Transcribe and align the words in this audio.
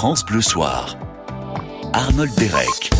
France 0.00 0.24
Bleu 0.24 0.40
Soir. 0.40 1.09
Arnold 1.92 2.30
Derek. 2.36 2.90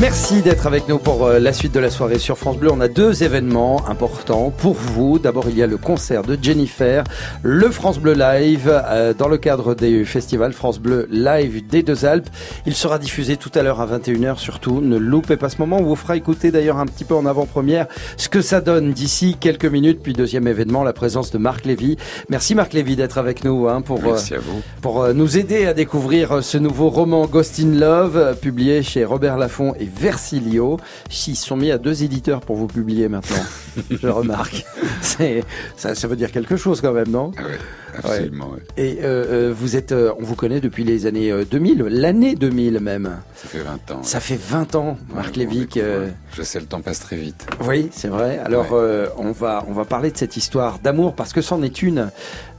Merci 0.00 0.40
d'être 0.40 0.66
avec 0.66 0.88
nous 0.88 0.98
pour 0.98 1.26
euh, 1.26 1.38
la 1.38 1.52
suite 1.52 1.74
de 1.74 1.80
la 1.80 1.90
soirée 1.90 2.18
sur 2.18 2.38
France 2.38 2.56
Bleu. 2.56 2.70
On 2.72 2.80
a 2.80 2.88
deux 2.88 3.22
événements 3.22 3.86
importants 3.86 4.50
pour 4.56 4.72
vous. 4.72 5.18
D'abord, 5.18 5.44
il 5.50 5.58
y 5.58 5.62
a 5.62 5.66
le 5.66 5.76
concert 5.76 6.22
de 6.22 6.38
Jennifer, 6.40 7.04
le 7.42 7.68
France 7.70 7.98
Bleu 7.98 8.14
Live, 8.14 8.70
euh, 8.72 9.12
dans 9.12 9.28
le 9.28 9.36
cadre 9.36 9.74
des 9.74 10.04
festivals 10.06 10.54
France 10.54 10.78
Bleu 10.78 11.06
Live 11.10 11.66
des 11.66 11.82
Deux 11.82 12.06
Alpes. 12.06 12.30
Il 12.64 12.74
sera 12.74 12.98
diffusé 12.98 13.36
tout 13.36 13.50
à 13.54 13.62
l'heure 13.62 13.80
à 13.82 13.86
21h 13.86 14.38
surtout. 14.38 14.80
Ne 14.80 14.96
loupez 14.96 15.36
pas 15.36 15.50
ce 15.50 15.58
moment. 15.58 15.76
On 15.78 15.84
vous 15.84 15.96
fera 15.96 16.16
écouter 16.16 16.50
d'ailleurs 16.50 16.78
un 16.78 16.86
petit 16.86 17.04
peu 17.04 17.14
en 17.14 17.26
avant-première 17.26 17.86
ce 18.16 18.30
que 18.30 18.40
ça 18.40 18.62
donne 18.62 18.92
d'ici 18.92 19.36
quelques 19.38 19.66
minutes. 19.66 20.00
Puis 20.02 20.14
deuxième 20.14 20.46
événement, 20.48 20.82
la 20.82 20.94
présence 20.94 21.30
de 21.30 21.36
Marc 21.36 21.66
Lévy. 21.66 21.98
Merci 22.30 22.54
Marc 22.54 22.72
Lévy 22.72 22.96
d'être 22.96 23.18
avec 23.18 23.44
nous 23.44 23.68
hein, 23.68 23.82
pour, 23.82 24.00
Merci 24.00 24.34
à 24.34 24.38
vous. 24.38 24.62
pour 24.80 25.02
euh, 25.02 25.12
nous 25.12 25.36
aider 25.36 25.66
à 25.66 25.74
découvrir 25.74 26.42
ce 26.42 26.56
nouveau 26.56 26.88
roman 26.88 27.26
Ghost 27.26 27.60
in 27.60 27.78
Love, 27.78 28.29
publié 28.34 28.82
chez 28.82 29.04
Robert 29.04 29.36
Laffont 29.36 29.74
et 29.78 29.86
Versilio. 29.86 30.78
Ils 31.26 31.36
sont 31.36 31.56
mis 31.56 31.70
à 31.70 31.78
deux 31.78 32.02
éditeurs 32.02 32.40
pour 32.40 32.56
vous 32.56 32.66
publier 32.66 33.08
maintenant. 33.08 33.42
Je 33.90 34.08
remarque. 34.08 34.64
C'est, 35.00 35.44
ça, 35.76 35.94
ça 35.94 36.08
veut 36.08 36.16
dire 36.16 36.32
quelque 36.32 36.56
chose 36.56 36.80
quand 36.80 36.92
même, 36.92 37.08
non? 37.08 37.32
Ah 37.38 37.42
ouais, 37.42 37.58
absolument. 38.04 38.50
ouais. 38.50 38.60
Et 38.76 38.98
euh, 39.02 39.48
euh, 39.48 39.54
vous 39.56 39.76
êtes, 39.76 39.92
euh, 39.92 40.12
on 40.18 40.24
vous 40.24 40.34
connaît 40.34 40.60
depuis 40.60 40.84
les 40.84 41.06
années 41.06 41.30
euh, 41.30 41.44
2000, 41.44 41.78
l'année 41.90 42.34
2000 42.34 42.80
même. 42.80 43.16
Ça 43.36 43.48
fait 43.48 43.58
20 43.60 43.90
ans. 43.92 44.02
Ça 44.02 44.20
fait 44.20 44.38
20 44.40 44.74
ans, 44.74 44.98
Marc 45.14 45.36
Ouais, 45.36 45.44
Lévy. 45.44 45.66
Je 46.36 46.42
sais, 46.42 46.60
le 46.60 46.66
temps 46.66 46.80
passe 46.80 47.00
très 47.00 47.16
vite. 47.16 47.46
Oui, 47.66 47.88
c'est 47.92 48.08
vrai. 48.08 48.38
Alors, 48.38 48.72
on 49.18 49.32
va 49.32 49.64
on 49.68 49.72
va 49.72 49.84
parler 49.84 50.10
de 50.10 50.16
cette 50.16 50.36
histoire 50.36 50.78
d'amour 50.78 51.14
parce 51.14 51.32
que 51.32 51.40
c'en 51.40 51.62
est 51.62 51.82
une, 51.82 52.10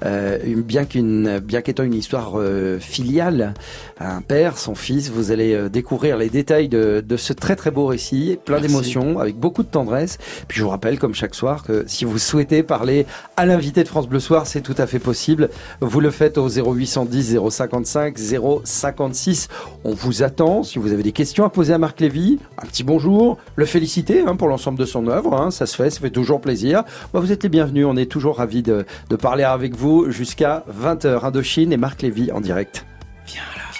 une- 0.03 0.61
bien 0.61 0.85
qu'une 0.85 1.39
bien 1.39 1.61
qu'étant 1.61 1.83
une 1.83 1.93
histoire 1.93 2.33
filiale, 2.79 3.53
un 3.99 4.21
père, 4.21 4.57
son 4.57 4.75
fils. 4.75 5.09
Vous 5.09 5.31
allez 5.31 5.69
découvrir 5.69 6.17
les 6.17 6.29
détails 6.29 6.67
de, 6.69 7.03
de 7.07 7.17
ce 7.17 7.33
très 7.33 7.55
très 7.55 7.71
beau 7.71 7.85
récit, 7.85 8.37
plein 8.43 8.59
d'émotions, 8.59 9.19
avec 9.19 9.35
beaucoup 9.37 9.63
de 9.63 9.67
tendresse. 9.69 10.17
Puis 10.47 10.57
je 10.59 10.63
vous 10.63 10.69
rappelle, 10.69 10.99
comme 10.99 11.13
chaque 11.13 11.35
soir, 11.35 11.63
que 11.63 11.83
si 11.87 12.05
vous 12.05 12.17
souhaitez 12.17 12.63
parler 12.63 13.05
à 13.37 13.45
l'invité 13.45 13.83
de 13.83 13.87
France 13.87 14.07
Bleu 14.07 14.19
Soir, 14.19 14.47
c'est 14.47 14.61
tout 14.61 14.75
à 14.77 14.87
fait 14.87 14.99
possible. 14.99 15.21
Vous 15.81 15.99
le 15.99 16.11
faites 16.11 16.37
au 16.37 16.47
0810 16.49 17.37
055 17.49 18.17
056. 18.63 19.47
On 19.83 19.93
vous 19.93 20.23
attend. 20.23 20.63
Si 20.63 20.79
vous 20.79 20.91
avez 20.93 21.03
des 21.03 21.11
questions 21.11 21.45
à 21.45 21.49
poser 21.49 21.73
à 21.73 21.77
Marc 21.77 21.99
Lévy, 21.99 22.39
un 22.61 22.65
petit 22.65 22.83
bonjour, 22.83 23.37
le 23.55 23.65
féliciter 23.65 24.21
hein, 24.21 24.35
pour 24.35 24.47
l'ensemble 24.47 24.77
de 24.79 24.85
son 24.85 25.07
œuvre. 25.07 25.33
hein, 25.33 25.51
ça 25.51 25.65
se 25.65 25.75
fait, 25.75 25.89
ça 25.89 25.99
fait 25.99 26.09
toujours 26.09 26.41
plaisir. 26.41 26.83
Bah, 27.13 27.19
vous 27.19 27.31
êtes 27.31 27.43
les 27.43 27.49
bienvenus. 27.49 27.85
On 27.87 27.97
est 27.97 28.05
toujours 28.11 28.37
ravis 28.37 28.63
de, 28.63 28.85
de 29.09 29.15
parler 29.15 29.43
avec 29.43 29.75
vous 29.75 30.09
jusqu'à 30.11 30.63
20h. 30.81 31.25
Indochine 31.25 31.71
et 31.73 31.77
Marc 31.77 32.01
Lévy 32.01 32.31
en 32.31 32.41
direct. 32.41 32.85
Viens 33.25 33.41
là, 33.55 33.70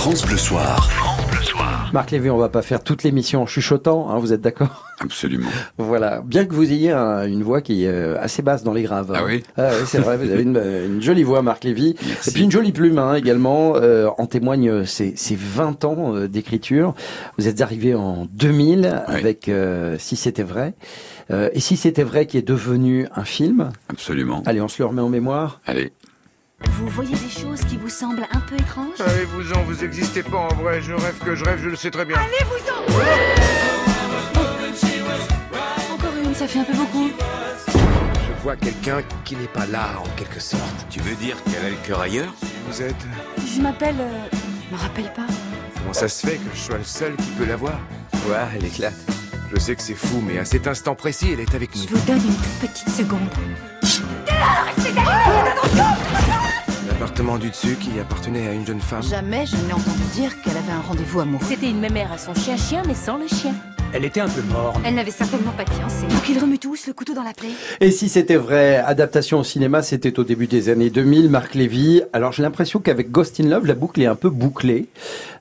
France 0.00 0.24
Bleu 0.26 0.36
Soir. 0.38 0.88
Marc 1.92 2.10
Lévy, 2.12 2.30
on 2.30 2.36
va 2.38 2.48
pas 2.48 2.62
faire 2.62 2.82
toute 2.84 3.02
l'émission 3.02 3.42
en 3.42 3.46
chuchotant, 3.46 4.08
hein, 4.10 4.18
vous 4.18 4.32
êtes 4.32 4.40
d'accord 4.40 4.86
Absolument. 5.00 5.48
Voilà. 5.78 6.22
Bien 6.24 6.44
que 6.44 6.54
vous 6.54 6.70
ayez 6.72 6.92
un- 6.92 7.26
une 7.26 7.42
voix 7.42 7.60
qui 7.60 7.84
est 7.84 7.88
euh, 7.88 8.16
assez 8.20 8.42
basse 8.42 8.62
dans 8.62 8.72
les 8.72 8.82
graves. 8.82 9.12
Ah 9.14 9.22
oui 9.26 9.42
Ah 9.56 9.70
oui, 9.72 9.84
c'est 9.86 9.98
vrai, 9.98 10.16
vous 10.16 10.30
avez 10.30 10.42
une, 10.42 10.56
une 10.94 11.02
jolie 11.02 11.22
voix, 11.24 11.42
Marc 11.42 11.64
Lévy. 11.64 11.96
Merci. 12.06 12.30
Et 12.30 12.32
puis 12.32 12.42
une 12.44 12.50
jolie 12.50 12.70
plume 12.72 12.98
hein, 12.98 13.14
également. 13.14 13.74
Euh, 13.76 14.08
en 14.18 14.26
témoignent 14.26 14.84
ces, 14.84 15.14
ces 15.16 15.34
20 15.36 15.84
ans 15.84 16.14
euh, 16.14 16.28
d'écriture. 16.28 16.94
Vous 17.38 17.48
êtes 17.48 17.60
arrivé 17.60 17.94
en 17.94 18.26
2000 18.32 19.02
Oui. 19.08 19.14
avec 19.14 19.48
euh, 19.48 19.96
Si 19.98 20.14
c'était 20.16 20.42
vrai. 20.44 20.74
Euh, 21.32 21.50
et 21.52 21.60
Si 21.60 21.76
c'était 21.76 22.04
vrai 22.04 22.26
qui 22.26 22.38
est 22.38 22.46
devenu 22.46 23.06
un 23.16 23.24
film. 23.24 23.70
Absolument. 23.88 24.42
Allez, 24.46 24.60
on 24.60 24.68
se 24.68 24.80
le 24.80 24.86
remet 24.86 25.02
en 25.02 25.08
mémoire. 25.08 25.60
Allez. 25.66 25.92
Vous 26.68 26.88
voyez 26.88 27.14
des 27.16 27.28
choses 27.30 27.60
qui 27.62 27.76
vous 27.76 27.88
semblent 27.88 28.26
un 28.32 28.40
peu 28.40 28.54
étranges 28.56 29.00
Allez-vous-en, 29.00 29.62
vous 29.62 29.84
existez 29.84 30.22
pas 30.22 30.38
en 30.38 30.54
vrai. 30.54 30.80
Je 30.82 30.92
rêve 30.92 31.18
que 31.24 31.34
je 31.34 31.44
rêve, 31.44 31.60
je 31.62 31.68
le 31.70 31.76
sais 31.76 31.90
très 31.90 32.04
bien. 32.04 32.16
Encore 35.92 36.12
une, 36.24 36.34
ça 36.34 36.46
fait 36.46 36.60
un 36.60 36.64
peu 36.64 36.74
beaucoup. 36.74 37.10
Je 37.68 38.42
vois 38.42 38.56
quelqu'un 38.56 39.02
qui 39.24 39.36
n'est 39.36 39.46
pas 39.48 39.66
là, 39.66 39.88
en 39.98 40.08
quelque 40.16 40.40
sorte. 40.40 40.86
Tu 40.88 41.00
veux 41.00 41.14
dire 41.16 41.36
qu'elle 41.44 41.64
a 41.66 41.70
le 41.70 41.76
cœur 41.86 42.00
ailleurs 42.00 42.32
Vous 42.68 42.82
êtes. 42.82 42.94
Je 43.54 43.60
m'appelle... 43.60 43.96
euh, 44.00 44.26
Je 44.70 44.74
me 44.74 44.80
rappelle 44.80 45.12
pas. 45.12 45.26
Comment 45.78 45.92
ça 45.92 46.08
se 46.08 46.26
fait 46.26 46.36
que 46.36 46.50
je 46.54 46.58
sois 46.60 46.78
le 46.78 46.84
seul 46.84 47.14
qui 47.16 47.30
peut 47.38 47.44
la 47.46 47.56
voir? 47.56 47.78
Ouais, 48.28 48.36
elle 48.56 48.64
éclate. 48.64 48.94
Je 49.52 49.58
sais 49.58 49.74
que 49.74 49.82
c'est 49.82 49.94
fou, 49.94 50.22
mais 50.26 50.38
à 50.38 50.44
cet 50.44 50.66
instant 50.68 50.94
précis, 50.94 51.30
elle 51.32 51.40
est 51.40 51.54
avec 51.54 51.70
Je 51.74 51.80
nous. 51.82 51.96
vous 51.98 52.06
donne 52.06 52.16
une 52.24 52.34
toute 52.36 52.68
petite 52.70 52.88
seconde. 52.90 53.28
L'appartement 57.00 57.38
du 57.38 57.48
dessus 57.48 57.76
qui 57.76 57.98
appartenait 57.98 58.46
à 58.46 58.52
une 58.52 58.66
jeune 58.66 58.78
femme. 58.78 59.02
Jamais 59.02 59.46
je 59.46 59.56
n'ai 59.56 59.72
entendu 59.72 60.02
dire 60.12 60.38
qu'elle 60.42 60.58
avait 60.58 60.72
un 60.72 60.82
rendez-vous 60.82 61.20
amoureux. 61.20 61.46
C'était 61.48 61.70
une 61.70 61.80
mémère 61.80 62.12
à 62.12 62.18
son 62.18 62.34
chien-chien, 62.34 62.82
mais 62.86 62.94
sans 62.94 63.16
le 63.16 63.26
chien. 63.26 63.54
Elle 63.92 64.04
était 64.04 64.20
un 64.20 64.28
peu 64.28 64.40
morne. 64.52 64.80
Elle 64.84 64.94
n'avait 64.94 65.10
certainement 65.10 65.50
pas 65.50 65.64
de 65.64 65.70
fiancé. 65.70 66.06
Donc 66.06 66.28
ils 66.28 66.38
remuent 66.38 66.60
tous 66.60 66.86
le 66.86 66.92
couteau 66.92 67.12
dans 67.12 67.24
la 67.24 67.32
plaie. 67.32 67.48
Et 67.80 67.90
si 67.90 68.08
c'était 68.08 68.36
vrai, 68.36 68.76
adaptation 68.76 69.40
au 69.40 69.44
cinéma, 69.44 69.82
c'était 69.82 70.16
au 70.20 70.22
début 70.24 70.46
des 70.46 70.68
années 70.68 70.90
2000, 70.90 71.28
Marc 71.28 71.54
Lévy. 71.56 72.02
Alors 72.12 72.30
j'ai 72.32 72.44
l'impression 72.44 72.78
qu'avec 72.78 73.10
Ghost 73.10 73.40
in 73.40 73.48
Love, 73.48 73.66
la 73.66 73.74
boucle 73.74 74.00
est 74.00 74.06
un 74.06 74.14
peu 74.14 74.30
bouclée. 74.30 74.86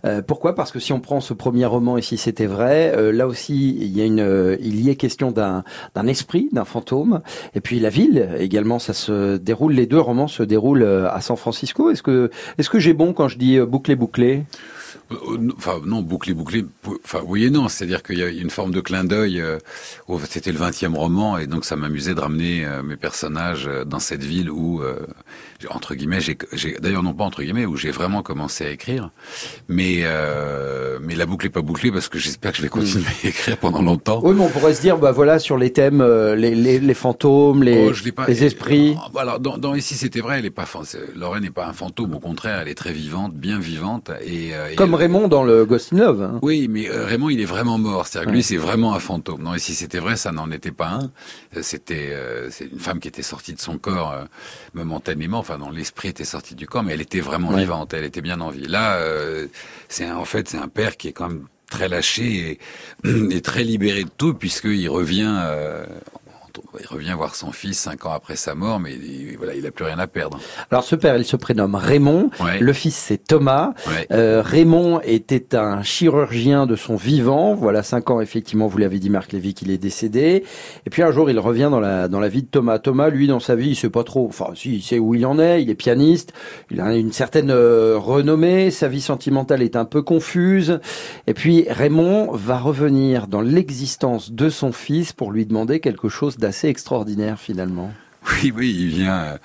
Euh, 0.05 0.23
pourquoi? 0.23 0.55
Parce 0.55 0.71
que 0.71 0.79
si 0.79 0.93
on 0.93 0.99
prend 0.99 1.21
ce 1.21 1.33
premier 1.35 1.65
roman 1.67 1.97
et 1.97 2.01
si 2.01 2.17
c'était 2.17 2.47
vrai, 2.47 2.91
euh, 2.95 3.11
là 3.11 3.27
aussi 3.27 3.77
il 3.79 3.95
y 3.95 4.01
a 4.01 4.05
une, 4.05 4.19
euh, 4.19 4.57
il 4.61 4.81
y 4.81 4.89
est 4.89 4.95
question 4.95 5.31
d'un 5.31 5.63
d'un 5.93 6.07
esprit, 6.07 6.49
d'un 6.51 6.65
fantôme. 6.65 7.21
Et 7.53 7.61
puis 7.61 7.79
la 7.79 7.89
ville 7.89 8.29
également, 8.39 8.79
ça 8.79 8.93
se 8.93 9.37
déroule. 9.37 9.73
Les 9.73 9.85
deux 9.85 9.99
romans 9.99 10.27
se 10.27 10.41
déroulent 10.41 10.83
euh, 10.83 11.11
à 11.11 11.21
San 11.21 11.37
Francisco. 11.37 11.91
Est-ce 11.91 12.01
que 12.01 12.31
est-ce 12.57 12.69
que 12.71 12.79
j'ai 12.79 12.93
bon 12.93 13.13
quand 13.13 13.27
je 13.27 13.37
dis 13.37 13.57
euh, 13.57 13.67
bouclé 13.67 13.95
bouclé? 13.95 14.43
Enfin, 15.57 15.81
non, 15.85 16.01
bouclé, 16.01 16.33
bouclé. 16.33 16.65
Enfin, 17.03 17.21
oui 17.25 17.45
et 17.45 17.49
non. 17.49 17.67
C'est-à-dire 17.69 18.03
qu'il 18.03 18.17
y 18.17 18.23
a 18.23 18.29
une 18.29 18.49
forme 18.49 18.71
de 18.71 18.81
clin 18.81 19.03
d'œil. 19.03 19.41
euh, 19.41 19.57
C'était 20.29 20.51
le 20.51 20.59
20e 20.59 20.95
roman, 20.95 21.37
et 21.37 21.47
donc 21.47 21.65
ça 21.65 21.75
m'amusait 21.75 22.15
de 22.15 22.19
ramener 22.21 22.65
euh, 22.65 22.83
mes 22.83 22.97
personnages 22.97 23.67
euh, 23.67 23.85
dans 23.85 23.99
cette 23.99 24.23
ville 24.23 24.49
où, 24.49 24.81
euh, 24.81 25.05
entre 25.69 25.93
guillemets, 25.95 26.21
j'ai, 26.21 26.37
d'ailleurs 26.79 27.03
non 27.03 27.13
pas 27.13 27.23
entre 27.25 27.41
guillemets, 27.43 27.65
où 27.65 27.75
j'ai 27.75 27.91
vraiment 27.91 28.21
commencé 28.23 28.65
à 28.65 28.69
écrire. 28.69 29.11
Mais, 29.67 29.99
euh, 30.03 30.99
mais 31.01 31.15
la 31.15 31.25
boucle 31.25 31.45
est 31.47 31.49
pas 31.49 31.61
bouclée 31.61 31.91
parce 31.91 32.07
que 32.07 32.17
j'espère 32.17 32.51
que 32.51 32.57
je 32.57 32.61
vais 32.63 32.69
continuer 32.69 33.05
à 33.23 33.27
écrire 33.27 33.57
pendant 33.57 33.81
longtemps. 33.81 34.21
Oui, 34.23 34.33
mais 34.35 34.43
on 34.43 34.49
pourrait 34.49 34.73
se 34.73 34.81
dire, 34.81 34.97
bah 34.97 35.11
voilà, 35.11 35.37
sur 35.39 35.57
les 35.57 35.71
thèmes, 35.73 36.01
euh, 36.01 36.35
les, 36.35 36.55
les, 36.55 36.79
les 36.79 36.93
fantômes, 36.93 37.63
les, 37.63 37.89
Oh, 37.89 38.11
pas- 38.15 38.27
les 38.27 38.43
esprits. 38.43 38.95
Bah 39.13 39.21
Alors, 39.21 39.39
dans, 39.39 39.57
dans 39.57 39.75
Ici 39.75 39.95
c'était 39.95 40.19
vrai, 40.21 40.39
elle 40.39 40.45
est 40.45 40.49
pas, 40.49 40.65
Lorraine 41.15 41.43
n'est 41.43 41.49
pas 41.51 41.65
un 41.67 41.73
fantôme, 41.73 42.13
au 42.13 42.19
contraire, 42.19 42.59
elle 42.61 42.67
est 42.67 42.75
très 42.75 42.93
vivante, 42.93 43.33
bien 43.33 43.59
vivante. 43.59 44.11
Et, 44.25 44.53
euh, 44.55 44.69
et 44.71 44.75
Comme 44.75 44.91
elle- 44.93 44.99
Raymond 44.99 45.27
dans 45.27 45.43
le 45.43 45.65
Ghost 45.65 45.93
in 45.93 45.97
Love. 45.97 46.21
hein. 46.21 46.39
Oui, 46.41 46.67
mais 46.69 46.89
euh, 46.89 47.05
Raymond, 47.05 47.29
il 47.29 47.39
est 47.41 47.45
vraiment 47.45 47.77
mort. 47.77 48.07
C'est-à-dire 48.07 48.27
que 48.27 48.31
Ouais. 48.31 48.35
lui, 48.37 48.43
c'est 48.43 48.57
vraiment 48.57 48.93
un 48.93 48.99
fantôme. 48.99 49.41
Non, 49.43 49.53
et 49.55 49.59
si 49.59 49.73
c'était 49.73 49.99
vrai, 49.99 50.15
ça 50.15 50.31
n'en 50.31 50.51
était 50.51 50.71
pas 50.71 50.87
un. 50.89 51.11
Euh, 51.57 51.61
C'était 51.61 52.09
euh, 52.11 52.49
c'est 52.51 52.65
une 52.71 52.79
femme 52.79 52.99
qui 52.99 53.07
était 53.07 53.21
sortie 53.21 53.53
de 53.53 53.59
son 53.59 53.77
corps 53.77 54.11
euh, 54.11 54.23
momentanément. 54.73 55.39
Enfin, 55.49 55.57
non, 55.57 55.71
l'esprit 55.71 56.09
était 56.09 56.25
sorti 56.25 56.53
du 56.53 56.67
corps, 56.67 56.83
mais 56.83 56.93
elle 56.93 57.01
était 57.01 57.21
vraiment 57.21 57.49
Ouais. 57.49 57.61
vivante. 57.61 57.93
Elle 57.95 58.03
était 58.05 58.21
bien 58.21 58.39
en 58.39 58.49
vie. 58.51 58.67
Là, 58.67 58.97
euh, 58.97 59.47
c'est 59.87 60.09
en 60.11 60.25
fait, 60.25 60.47
c'est 60.47 60.59
un 60.59 60.67
père 60.67 60.95
qui 60.95 61.07
est 61.07 61.11
quand 61.13 61.27
même 61.29 61.45
très 61.71 61.87
lâché 61.89 62.59
et, 63.03 63.09
et 63.35 63.41
très 63.41 63.63
libéré 63.63 64.03
de 64.03 64.09
tout, 64.15 64.33
puisqu'il 64.35 64.87
revient. 64.89 65.35
euh, 65.41 65.85
il 66.79 66.87
revient 66.87 67.13
voir 67.15 67.35
son 67.35 67.51
fils 67.51 67.79
cinq 67.79 68.05
ans 68.05 68.11
après 68.11 68.35
sa 68.35 68.55
mort, 68.55 68.79
mais 68.79 68.93
il, 68.93 69.37
voilà, 69.37 69.55
il 69.55 69.65
a 69.65 69.71
plus 69.71 69.85
rien 69.85 69.99
à 69.99 70.07
perdre. 70.07 70.39
Alors 70.71 70.83
ce 70.83 70.95
père, 70.95 71.17
il 71.17 71.25
se 71.25 71.35
prénomme 71.35 71.75
Raymond. 71.75 72.29
Ouais. 72.39 72.59
Le 72.59 72.73
fils, 72.73 72.95
c'est 72.95 73.17
Thomas. 73.17 73.73
Ouais. 73.87 74.07
Euh, 74.11 74.41
Raymond 74.43 75.01
était 75.03 75.55
un 75.55 75.83
chirurgien 75.83 76.65
de 76.65 76.75
son 76.75 76.95
vivant. 76.95 77.55
Voilà 77.55 77.83
cinq 77.83 78.09
ans, 78.09 78.21
effectivement, 78.21 78.67
vous 78.67 78.77
l'avez 78.77 78.99
dit, 78.99 79.09
Marc 79.09 79.31
Lévy, 79.31 79.53
qu'il 79.53 79.71
est 79.71 79.77
décédé. 79.77 80.43
Et 80.85 80.89
puis 80.89 81.03
un 81.03 81.11
jour, 81.11 81.29
il 81.29 81.39
revient 81.39 81.69
dans 81.71 81.79
la 81.79 82.07
dans 82.07 82.19
la 82.19 82.29
vie 82.29 82.43
de 82.43 82.47
Thomas. 82.47 82.79
Thomas, 82.79 83.09
lui, 83.09 83.27
dans 83.27 83.39
sa 83.39 83.55
vie, 83.55 83.69
il 83.69 83.75
sait 83.75 83.89
pas 83.89 84.03
trop. 84.03 84.27
Enfin, 84.27 84.51
si, 84.55 84.75
il 84.75 84.81
sait 84.81 84.99
où 84.99 85.15
il 85.15 85.25
en 85.25 85.39
est. 85.39 85.61
Il 85.61 85.69
est 85.69 85.75
pianiste. 85.75 86.33
Il 86.71 86.81
a 86.81 86.95
une 86.95 87.11
certaine 87.11 87.51
euh, 87.51 87.97
renommée. 87.97 88.71
Sa 88.71 88.87
vie 88.87 89.01
sentimentale 89.01 89.61
est 89.61 89.75
un 89.75 89.85
peu 89.85 90.01
confuse. 90.01 90.79
Et 91.27 91.33
puis 91.33 91.65
Raymond 91.69 92.31
va 92.33 92.57
revenir 92.57 93.27
dans 93.27 93.41
l'existence 93.41 94.31
de 94.31 94.49
son 94.49 94.71
fils 94.71 95.13
pour 95.13 95.31
lui 95.31 95.45
demander 95.45 95.79
quelque 95.79 96.09
chose 96.09 96.37
d'assez 96.39 96.67
extraordinaire, 96.69 97.39
finalement. 97.39 97.91
Oui, 98.43 98.53
oui, 98.55 98.75
il 98.77 98.87
vient, 98.89 99.19
euh, 99.19 99.37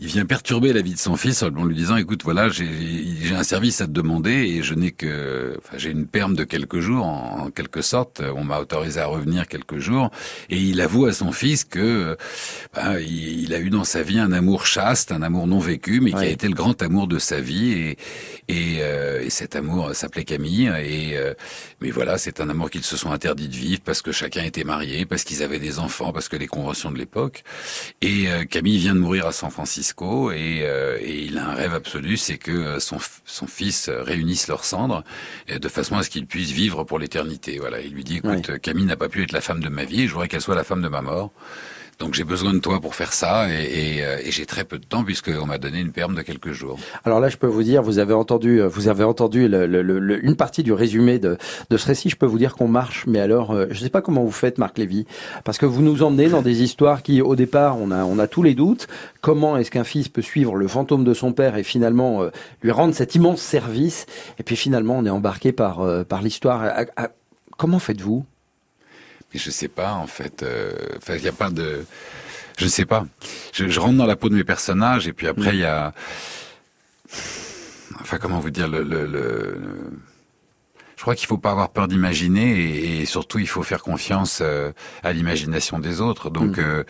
il 0.00 0.06
vient 0.08 0.24
perturber 0.24 0.72
la 0.72 0.80
vie 0.80 0.94
de 0.94 0.98
son 0.98 1.16
fils 1.16 1.42
en 1.42 1.64
lui 1.64 1.74
disant, 1.74 1.96
écoute, 1.96 2.22
voilà, 2.24 2.48
j'ai 2.48 3.34
un 3.34 3.42
service 3.42 3.80
à 3.80 3.86
te 3.86 3.92
demander 3.92 4.30
et 4.30 4.62
je 4.62 4.74
n'ai 4.74 4.92
que, 4.92 5.56
enfin, 5.58 5.76
j'ai 5.78 5.90
une 5.90 6.06
perme 6.06 6.34
de 6.34 6.44
quelques 6.44 6.80
jours, 6.80 7.06
en, 7.06 7.46
en 7.46 7.50
quelque 7.50 7.82
sorte. 7.82 8.22
On 8.36 8.44
m'a 8.44 8.58
autorisé 8.58 9.00
à 9.00 9.06
revenir 9.06 9.48
quelques 9.48 9.78
jours 9.78 10.10
et 10.50 10.56
il 10.56 10.80
avoue 10.80 11.06
à 11.06 11.12
son 11.12 11.32
fils 11.32 11.64
que, 11.64 11.78
euh, 11.78 12.16
ben, 12.74 12.98
il, 13.00 13.42
il 13.42 13.54
a 13.54 13.58
eu 13.58 13.70
dans 13.70 13.84
sa 13.84 14.02
vie 14.02 14.18
un 14.18 14.32
amour 14.32 14.66
chaste, 14.66 15.12
un 15.12 15.22
amour 15.22 15.46
non 15.46 15.58
vécu, 15.58 16.00
mais 16.00 16.12
qui 16.12 16.18
a 16.18 16.26
été 16.26 16.48
le 16.48 16.54
grand 16.54 16.80
amour 16.82 17.06
de 17.06 17.18
sa 17.18 17.40
vie 17.40 17.72
et 17.72 17.98
et, 18.48 18.78
euh, 18.80 19.22
et 19.22 19.30
cet 19.30 19.56
amour 19.56 19.94
s'appelait 19.94 20.24
Camille 20.24 20.72
et 20.82 21.18
euh, 21.18 21.34
mais 21.80 21.90
voilà, 21.90 22.16
c'est 22.16 22.40
un 22.40 22.48
amour 22.48 22.70
qu'ils 22.70 22.82
se 22.82 22.96
sont 22.96 23.12
interdits 23.12 23.48
de 23.48 23.54
vivre 23.54 23.82
parce 23.84 24.00
que 24.00 24.10
chacun 24.10 24.42
était 24.42 24.64
marié, 24.64 25.04
parce 25.04 25.22
qu'ils 25.22 25.42
avaient 25.42 25.58
des 25.58 25.78
enfants, 25.78 26.12
parce 26.12 26.28
que 26.28 26.36
les 26.36 26.46
conventions 26.46 26.90
de 26.90 26.98
l'époque. 26.98 27.44
Et 28.00 28.17
euh, 28.26 28.44
Camille 28.44 28.78
vient 28.78 28.94
de 28.94 29.00
mourir 29.00 29.26
à 29.26 29.32
San 29.32 29.50
Francisco 29.50 30.32
et, 30.32 30.62
euh, 30.62 30.98
et 31.00 31.22
il 31.24 31.38
a 31.38 31.50
un 31.50 31.54
rêve 31.54 31.74
absolu, 31.74 32.16
c'est 32.16 32.38
que 32.38 32.50
euh, 32.50 32.80
son, 32.80 32.98
son 33.24 33.46
fils 33.46 33.88
euh, 33.88 34.02
réunisse 34.02 34.48
leurs 34.48 34.64
cendres 34.64 35.04
euh, 35.50 35.58
de 35.58 35.68
façon 35.68 35.96
à 35.96 36.02
ce 36.02 36.10
qu'il 36.10 36.26
puisse 36.26 36.50
vivre 36.50 36.82
pour 36.84 36.98
l'éternité. 36.98 37.58
Voilà, 37.58 37.80
il 37.80 37.92
lui 37.92 38.02
dit, 38.02 38.16
écoute, 38.16 38.58
Camille 38.58 38.86
n'a 38.86 38.96
pas 38.96 39.08
pu 39.08 39.22
être 39.22 39.32
la 39.32 39.40
femme 39.40 39.60
de 39.60 39.68
ma 39.68 39.84
vie, 39.84 40.02
et 40.02 40.06
je 40.08 40.12
voudrais 40.12 40.28
qu'elle 40.28 40.40
soit 40.40 40.56
la 40.56 40.64
femme 40.64 40.82
de 40.82 40.88
ma 40.88 41.02
mort. 41.02 41.30
Donc 41.98 42.14
j'ai 42.14 42.22
besoin 42.22 42.54
de 42.54 42.60
toi 42.60 42.80
pour 42.80 42.94
faire 42.94 43.12
ça 43.12 43.48
et, 43.50 43.96
et, 43.96 44.04
euh, 44.04 44.18
et 44.22 44.30
j'ai 44.30 44.46
très 44.46 44.62
peu 44.62 44.78
de 44.78 44.84
temps 44.84 45.02
puisqu'on 45.02 45.46
m'a 45.46 45.58
donné 45.58 45.80
une 45.80 45.90
perme 45.90 46.14
de 46.14 46.22
quelques 46.22 46.52
jours. 46.52 46.78
Alors 47.04 47.18
là, 47.18 47.28
je 47.28 47.36
peux 47.36 47.48
vous 47.48 47.64
dire, 47.64 47.82
vous 47.82 47.98
avez 47.98 48.14
entendu, 48.14 48.60
euh, 48.62 48.68
vous 48.68 48.86
avez 48.86 49.02
entendu 49.02 49.48
le- 49.48 49.66
le- 49.66 49.82
le- 49.82 50.24
une 50.24 50.36
partie 50.36 50.62
du 50.62 50.72
résumé 50.72 51.18
de, 51.18 51.36
de 51.70 51.76
ce 51.76 51.86
récit. 51.86 52.08
Je 52.08 52.14
peux 52.14 52.24
vous 52.26 52.38
dire 52.38 52.54
qu'on 52.54 52.68
marche, 52.68 53.04
mais 53.08 53.18
alors, 53.18 53.50
euh, 53.50 53.66
je 53.70 53.80
ne 53.80 53.84
sais 53.84 53.90
pas 53.90 54.00
comment 54.00 54.22
vous 54.22 54.30
faites, 54.30 54.58
Marc 54.58 54.78
Lévy, 54.78 55.06
parce 55.42 55.58
que 55.58 55.66
vous 55.66 55.82
nous 55.82 56.04
emmenez 56.04 56.28
dans 56.28 56.40
des 56.42 56.62
histoires 56.62 57.02
qui, 57.02 57.20
au 57.20 57.34
départ, 57.34 57.78
on 57.78 57.90
a, 57.90 58.04
on 58.04 58.20
a 58.20 58.28
tous 58.28 58.44
les 58.44 58.54
doutes. 58.54 58.86
Comment 59.20 59.56
est-ce 59.56 59.72
qu'un 59.72 59.82
fils 59.84 60.08
peut 60.08 60.22
suivre 60.22 60.54
le 60.54 60.68
fantôme 60.68 61.02
de 61.02 61.14
son 61.14 61.32
père 61.32 61.56
et 61.56 61.64
finalement 61.64 62.22
euh, 62.22 62.30
lui 62.62 62.70
rendre 62.70 62.94
cet 62.94 63.16
immense 63.16 63.40
service? 63.40 64.06
Et 64.38 64.44
puis 64.44 64.54
finalement, 64.54 64.96
on 64.98 65.04
est 65.04 65.10
embarqué 65.10 65.50
par 65.50 65.80
euh, 65.80 66.04
par 66.04 66.22
l'histoire. 66.22 66.62
Comment 67.56 67.80
faites-vous? 67.80 68.24
Mais 69.32 69.40
je 69.40 69.50
sais 69.50 69.68
pas, 69.68 69.92
en 69.92 70.06
fait. 70.06 70.42
euh, 70.42 70.72
Enfin, 70.96 71.14
il 71.16 71.22
n'y 71.22 71.28
a 71.28 71.32
pas 71.32 71.50
de. 71.50 71.84
Je 72.58 72.64
ne 72.64 72.70
sais 72.70 72.86
pas. 72.86 73.06
Je, 73.52 73.68
je 73.68 73.80
rentre 73.80 73.96
dans 73.98 74.06
la 74.06 74.16
peau 74.16 74.28
de 74.28 74.34
mes 74.34 74.44
personnages 74.44 75.06
et 75.06 75.12
puis 75.12 75.26
après 75.28 75.50
il 75.50 75.60
y 75.60 75.64
a. 75.64 75.92
Enfin, 78.00 78.18
comment 78.18 78.40
vous 78.40 78.50
dire 78.50 78.68
le. 78.68 78.82
le, 78.82 79.06
le- 79.06 79.60
Je 80.96 81.02
crois 81.02 81.14
qu'il 81.14 81.28
faut 81.28 81.38
pas 81.38 81.52
avoir 81.52 81.70
peur 81.70 81.86
d'imaginer 81.86 82.58
et, 82.58 83.00
et 83.02 83.06
surtout 83.06 83.38
il 83.38 83.46
faut 83.46 83.62
faire 83.62 83.82
confiance 83.84 84.40
euh, 84.42 84.72
à 85.04 85.12
l'imagination 85.12 85.78
des 85.78 86.00
autres. 86.00 86.28
Donc 86.30 86.58
euh, 86.58 86.82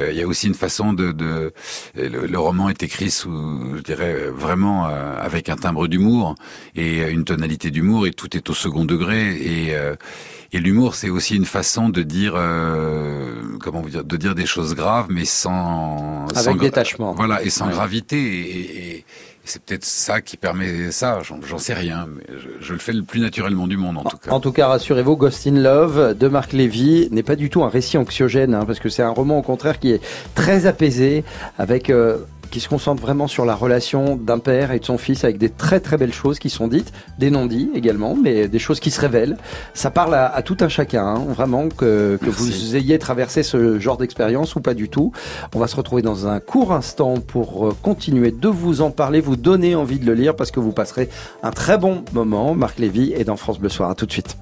euh, 0.00 0.12
il 0.12 0.16
y 0.16 0.22
a 0.22 0.26
aussi 0.26 0.46
une 0.46 0.54
façon 0.54 0.92
de, 0.92 1.10
de 1.10 1.52
le, 1.96 2.26
le 2.26 2.38
roman 2.38 2.68
est 2.68 2.82
écrit 2.84 3.10
sous, 3.10 3.76
je 3.76 3.82
dirais 3.82 4.14
euh, 4.14 4.30
vraiment 4.30 4.86
euh, 4.86 5.16
avec 5.20 5.48
un 5.48 5.56
timbre 5.56 5.88
d'humour 5.88 6.36
et 6.76 7.02
euh, 7.02 7.10
une 7.10 7.24
tonalité 7.24 7.72
d'humour 7.72 8.06
et 8.06 8.12
tout 8.12 8.36
est 8.36 8.48
au 8.50 8.54
second 8.54 8.84
degré 8.84 9.34
et 9.34 9.74
euh, 9.74 9.96
et 10.52 10.58
l'humour, 10.60 10.94
c'est 10.94 11.10
aussi 11.10 11.36
une 11.36 11.44
façon 11.44 11.88
de 11.88 12.02
dire, 12.02 12.34
euh, 12.36 13.42
comment 13.60 13.80
vous 13.80 13.90
dire, 13.90 14.04
de 14.04 14.16
dire 14.16 14.34
des 14.34 14.46
choses 14.46 14.74
graves, 14.74 15.06
mais 15.10 15.24
sans, 15.24 16.26
Avec 16.34 16.44
sans 16.44 16.54
détachement. 16.54 17.12
Voilà, 17.14 17.42
et 17.42 17.50
sans 17.50 17.66
Ouais. 17.66 17.72
gravité. 17.72 18.16
Et, 18.16 18.60
et- 18.60 19.04
et 19.46 19.48
c'est 19.48 19.62
peut-être 19.62 19.84
ça 19.84 20.20
qui 20.20 20.36
permet 20.36 20.90
ça. 20.90 21.20
J'en, 21.22 21.38
j'en 21.40 21.58
sais 21.58 21.72
rien, 21.74 22.08
mais 22.12 22.24
je, 22.36 22.48
je 22.66 22.72
le 22.72 22.80
fais 22.80 22.92
le 22.92 23.02
plus 23.04 23.20
naturellement 23.20 23.68
du 23.68 23.76
monde 23.76 23.96
en 23.98 24.02
tout 24.02 24.16
cas. 24.16 24.32
En 24.32 24.40
tout 24.40 24.50
cas, 24.50 24.66
rassurez-vous, 24.66 25.16
Ghost 25.16 25.46
in 25.46 25.52
Love 25.60 26.16
de 26.18 26.26
Marc 26.26 26.52
Lévy 26.52 27.06
n'est 27.12 27.22
pas 27.22 27.36
du 27.36 27.48
tout 27.48 27.62
un 27.62 27.68
récit 27.68 27.96
anxiogène, 27.96 28.54
hein, 28.54 28.64
parce 28.66 28.80
que 28.80 28.88
c'est 28.88 29.04
un 29.04 29.10
roman 29.10 29.38
au 29.38 29.42
contraire 29.42 29.78
qui 29.78 29.92
est 29.92 30.00
très 30.34 30.66
apaisé, 30.66 31.22
avec 31.58 31.90
euh, 31.90 32.16
qui 32.56 32.62
se 32.62 32.70
concentre 32.70 33.02
vraiment 33.02 33.28
sur 33.28 33.44
la 33.44 33.54
relation 33.54 34.16
d'un 34.16 34.38
père 34.38 34.72
et 34.72 34.78
de 34.78 34.84
son 34.86 34.96
fils 34.96 35.24
avec 35.24 35.36
des 35.36 35.50
très 35.50 35.78
très 35.78 35.98
belles 35.98 36.14
choses 36.14 36.38
qui 36.38 36.48
sont 36.48 36.68
dites, 36.68 36.90
des 37.18 37.28
non-dits 37.28 37.68
également, 37.74 38.16
mais 38.16 38.48
des 38.48 38.58
choses 38.58 38.80
qui 38.80 38.90
se 38.90 38.98
révèlent. 38.98 39.36
Ça 39.74 39.90
parle 39.90 40.14
à, 40.14 40.34
à 40.34 40.40
tout 40.40 40.56
un 40.60 40.70
chacun, 40.70 41.04
hein, 41.04 41.24
vraiment 41.28 41.68
que, 41.68 42.18
que 42.18 42.30
vous 42.30 42.74
ayez 42.74 42.98
traversé 42.98 43.42
ce 43.42 43.78
genre 43.78 43.98
d'expérience 43.98 44.56
ou 44.56 44.60
pas 44.60 44.72
du 44.72 44.88
tout. 44.88 45.12
On 45.54 45.58
va 45.58 45.66
se 45.66 45.76
retrouver 45.76 46.00
dans 46.00 46.28
un 46.28 46.40
court 46.40 46.72
instant 46.72 47.20
pour 47.20 47.66
euh, 47.68 47.76
continuer 47.82 48.30
de 48.30 48.48
vous 48.48 48.80
en 48.80 48.90
parler, 48.90 49.20
vous 49.20 49.36
donner 49.36 49.74
envie 49.74 49.98
de 49.98 50.06
le 50.06 50.14
lire 50.14 50.34
parce 50.34 50.50
que 50.50 50.58
vous 50.58 50.72
passerez 50.72 51.10
un 51.42 51.50
très 51.50 51.76
bon 51.76 52.06
moment. 52.14 52.54
Marc 52.54 52.78
Lévy 52.78 53.12
est 53.12 53.24
dans 53.24 53.36
France 53.36 53.58
Bleu 53.58 53.68
Soir. 53.68 53.90
À 53.90 53.94
tout 53.94 54.06
de 54.06 54.12
suite. 54.12 54.38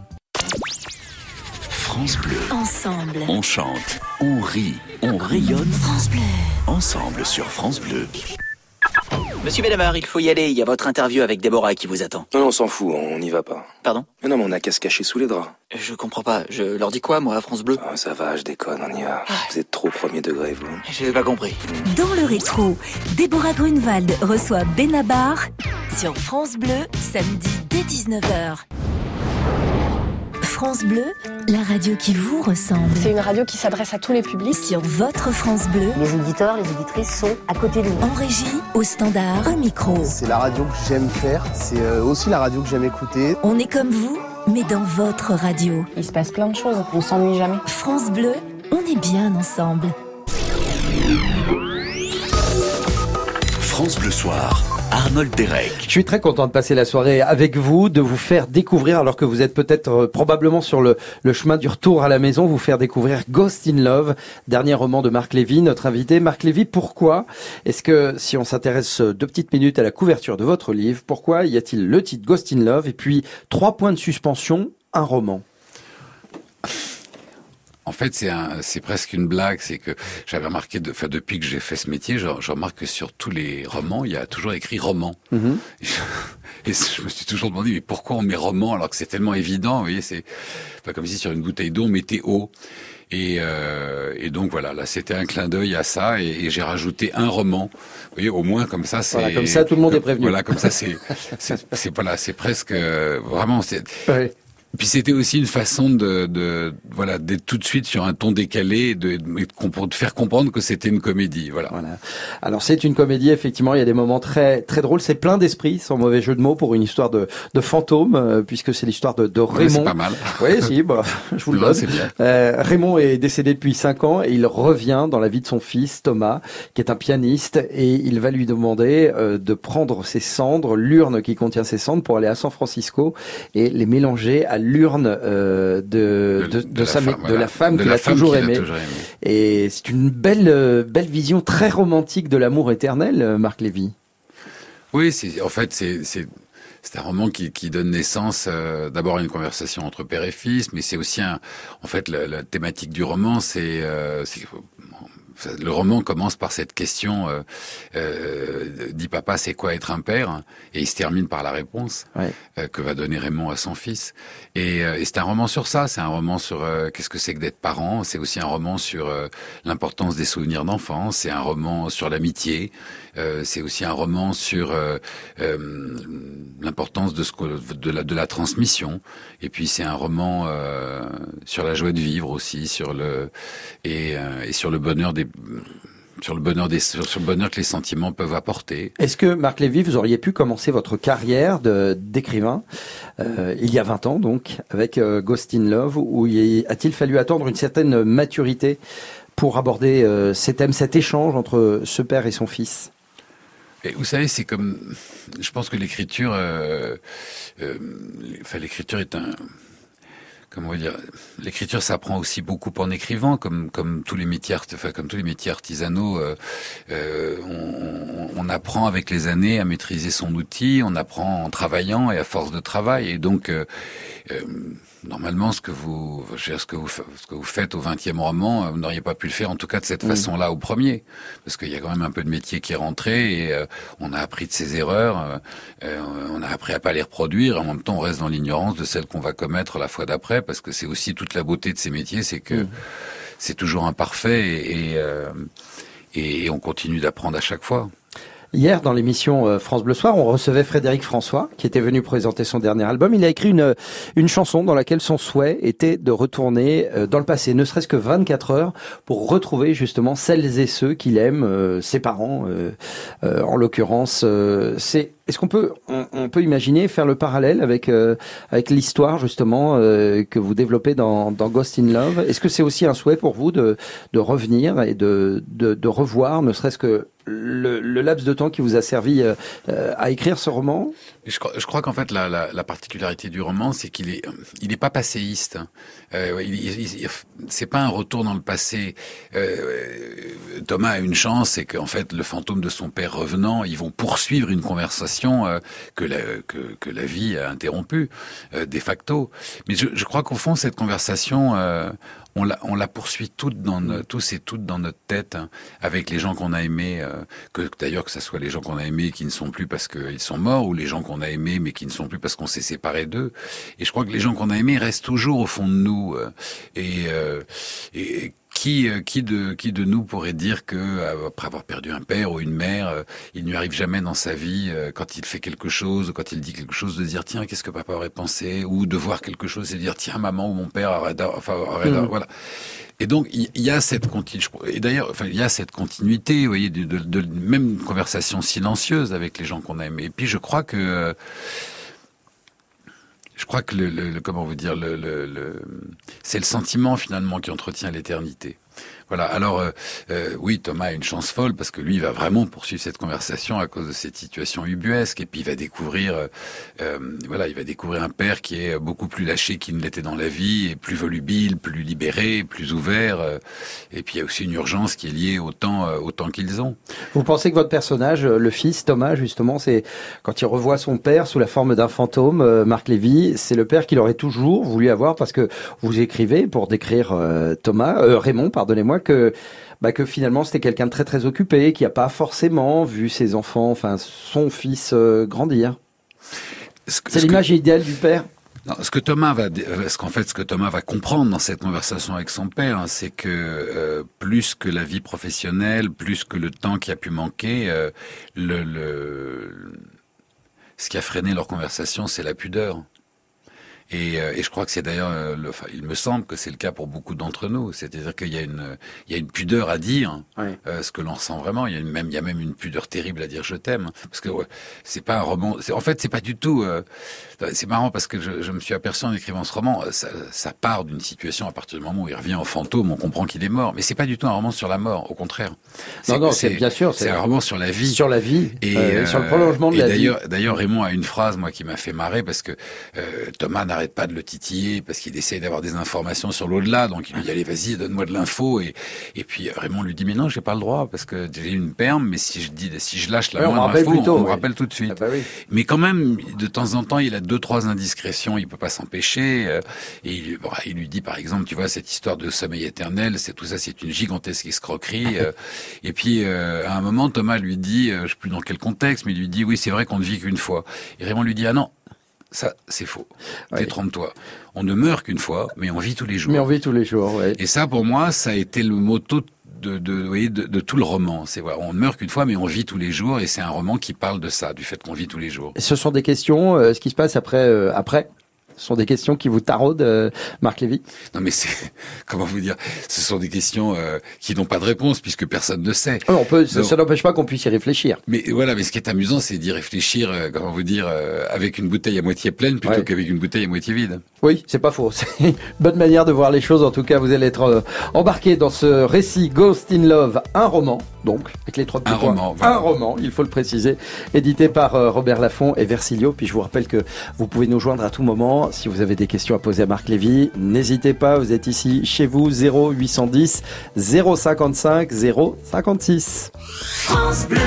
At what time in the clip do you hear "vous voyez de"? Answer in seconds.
336.42-336.84, 469.92-470.42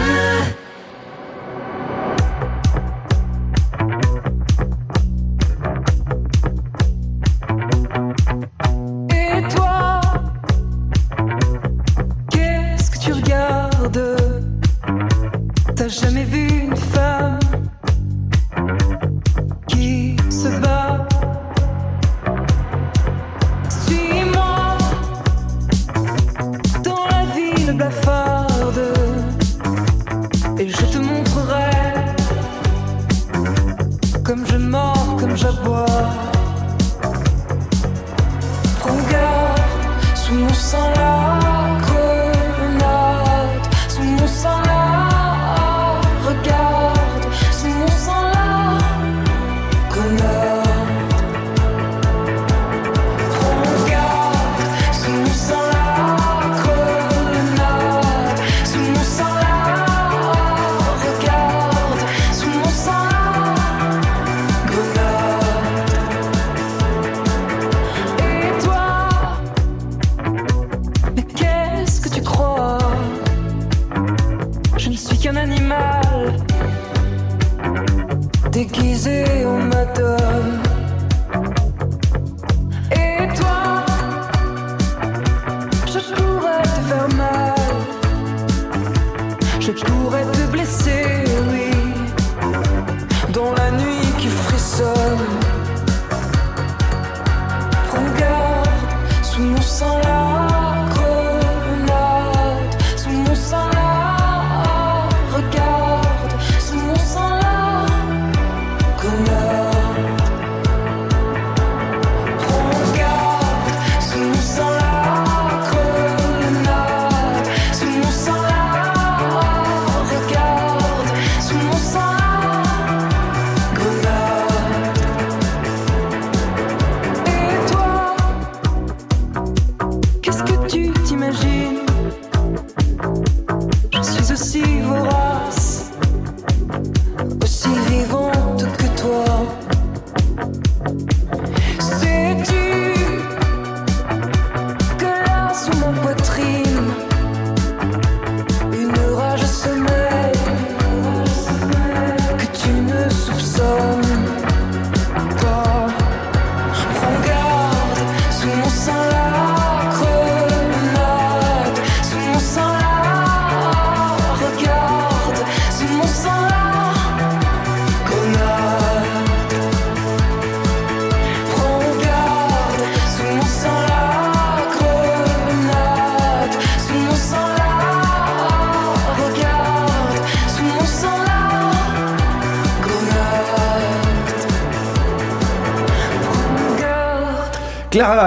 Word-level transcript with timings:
Je 89.76 89.84
pourrais 89.84 90.24
te 90.24 90.50
blesser, 90.50 90.67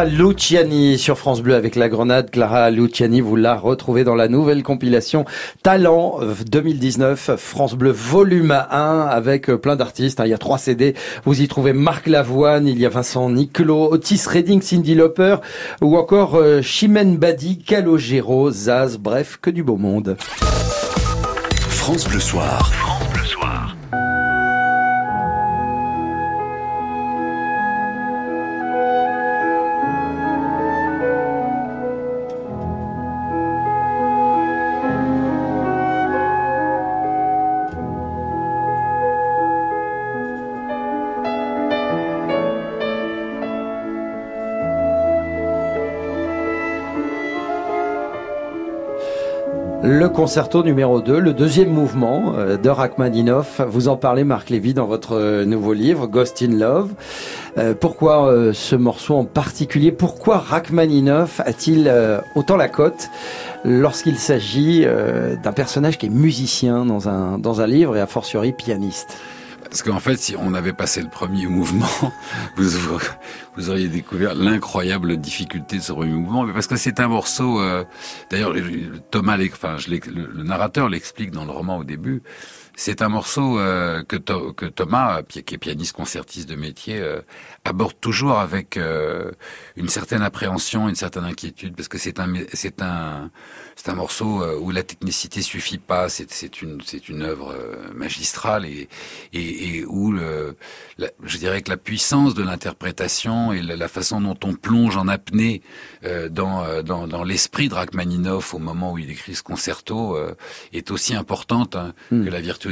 Luciani 0.05 0.99
sur 0.99 1.19
France 1.19 1.43
Bleu 1.43 1.55
avec 1.55 1.77
la 1.77 1.89
grenade. 1.89 2.31
Clara 2.31 2.71
Luciani, 2.71 3.21
vous 3.21 3.37
la 3.37 3.55
retrouvez 3.57 4.05
dans 4.05 4.15
la 4.15 4.29
nouvelle 4.29 4.63
compilation 4.63 5.25
Talent 5.63 6.19
euh, 6.23 6.35
2019, 6.51 7.33
France 7.37 7.75
Bleu 7.75 7.91
volume 7.91 8.51
1 8.71 9.07
avec 9.11 9.51
euh, 9.51 9.59
plein 9.59 9.77
d'artistes. 9.77 10.21
hein. 10.21 10.27
Il 10.27 10.31
y 10.31 10.35
a 10.35 10.39
trois 10.39 10.59
CD. 10.59 10.95
Vous 11.25 11.41
y 11.41 11.49
trouvez 11.49 11.73
Marc 11.73 12.07
Lavoine, 12.07 12.67
il 12.67 12.79
y 12.79 12.87
a 12.87 12.89
Vincent 12.89 13.31
Niclot, 13.31 13.93
Otis 13.93 14.23
Redding, 14.27 14.63
Cindy 14.63 14.95
Lauper 14.95 15.37
ou 15.83 15.97
encore 15.97 16.37
euh, 16.37 16.63
Chimène 16.63 17.17
Badi, 17.17 17.59
Calogero, 17.59 18.51
Zaz, 18.51 18.99
bref, 18.99 19.39
que 19.41 19.51
du 19.51 19.63
beau 19.63 19.77
monde. 19.77 20.17
France 21.69 22.07
Bleu 22.09 22.21
Soir. 22.21 22.90
Le 49.83 50.11
concerto 50.11 50.63
numéro 50.63 51.01
2, 51.01 51.19
le 51.19 51.33
deuxième 51.33 51.71
mouvement 51.71 52.35
euh, 52.37 52.59
de 52.59 52.69
Rachmaninoff. 52.69 53.63
Vous 53.67 53.89
en 53.89 53.97
parlez, 53.97 54.25
Marc 54.25 54.51
Lévy, 54.51 54.75
dans 54.75 54.85
votre 54.85 55.17
euh, 55.17 55.47
nouveau 55.47 55.73
livre, 55.73 56.07
Ghost 56.07 56.43
in 56.43 56.59
Love. 56.59 56.91
Euh, 57.57 57.73
pourquoi 57.73 58.31
ce 58.53 58.77
morceau 58.77 59.17
en 59.17 59.25
particulier? 59.25 59.91
Pourquoi 59.91 60.37
Rachmaninoff 60.37 61.41
a-t-il 61.41 61.91
autant 62.35 62.59
la 62.59 62.69
cote 62.69 63.09
lorsqu'il 63.65 64.19
s'agit 64.19 64.85
d'un 65.43 65.53
personnage 65.53 65.97
qui 65.97 66.07
est 66.07 66.11
musicien 66.11 66.85
dans 66.85 67.09
un, 67.09 67.39
dans 67.39 67.63
un 67.63 67.67
livre 67.67 67.97
et 67.97 68.01
a 68.01 68.07
fortiori 68.07 68.53
pianiste? 68.53 69.17
Parce 69.71 69.83
qu'en 69.83 70.01
fait, 70.01 70.17
si 70.17 70.35
on 70.37 70.53
avait 70.55 70.73
passé 70.73 71.01
le 71.01 71.09
premier 71.09 71.47
mouvement, 71.47 71.87
vous, 72.57 73.71
auriez 73.71 73.87
découvert 73.87 74.35
l'incroyable 74.35 75.17
difficulté 75.17 75.77
de 75.77 75.83
ce 75.83 75.93
premier 75.93 76.11
mouvement. 76.11 76.43
Mais 76.43 76.53
parce 76.53 76.67
que 76.67 76.75
c'est 76.75 76.99
un 76.99 77.07
morceau. 77.07 77.61
euh, 77.61 77.85
D'ailleurs, 78.31 78.53
Thomas, 79.13 79.39
enfin, 79.53 79.77
le 79.89 80.43
narrateur 80.43 80.89
l'explique 80.89 81.31
dans 81.31 81.45
le 81.45 81.53
roman 81.53 81.79
au 81.79 81.85
début. 81.85 82.23
C'est 82.77 83.03
un 83.03 83.09
morceau 83.09 83.59
euh, 83.59 84.03
que, 84.05 84.17
To- 84.17 84.53
que 84.53 84.67
Thomas, 84.67 85.23
qui 85.23 85.39
est 85.41 85.59
pianiste 85.59 85.93
concertiste 85.93 86.49
de 86.49 86.57
métier, 86.57 86.99
euh, 86.99 87.21
aborde 87.65 87.95
toujours 88.01 88.39
avec 88.39 88.77
euh, 88.77 89.31
une 89.77 89.89
certaine 89.89 90.23
appréhension, 90.23 90.89
une 90.89 90.95
certaine 90.95 91.25
inquiétude, 91.25 91.75
parce 91.77 91.89
que 91.89 91.99
c'est 91.99 92.19
un, 92.21 92.33
c'est 92.55 92.81
un, 92.81 93.31
c'est 93.77 93.91
un 93.91 93.95
morceau 93.95 94.43
euh, 94.43 94.59
où 94.59 94.71
la 94.71 94.83
technicité 94.83 95.43
suffit 95.43 95.79
pas. 95.79 96.09
C'est, 96.09 96.31
c'est 96.31 96.63
une, 96.63 96.81
c'est 96.85 97.09
une 97.09 97.23
œuvre 97.23 97.53
euh, 97.55 97.93
magistrale 97.95 98.65
et, 98.65 98.89
et, 99.35 99.77
et 99.79 99.85
où 99.85 100.11
le, 100.13 100.57
la- 100.97 101.11
je 101.23 101.37
dirais 101.39 101.61
que 101.63 101.71
la 101.71 101.77
puissance 101.77 102.35
de 102.35 102.43
l'interprétation 102.43 103.53
et 103.53 103.61
la, 103.63 103.77
la 103.77 103.89
façon 103.89 104.21
dont 104.23 104.39
on 104.45 104.55
plonge 104.55 104.97
en 104.97 105.07
apnée 105.09 105.61
euh, 106.05 106.29
dans, 106.31 106.83
dans, 106.83 107.07
dans 107.07 107.25
l'esprit 107.25 107.69
de 107.69 107.75
Rachmaninoff 107.75 108.55
au 108.55 108.59
moment 108.59 108.93
où 108.93 108.99
il 108.99 109.11
écrit 109.11 109.35
ce 109.35 109.43
concerto 109.43 110.17
euh, 110.17 110.35
est 110.73 110.91
aussi 110.91 111.15
importante 111.15 111.77
hein, 111.77 111.93
Hmm. 112.11 112.25
que 112.25 112.31
la 112.31 112.41
virtuosité 112.41 112.70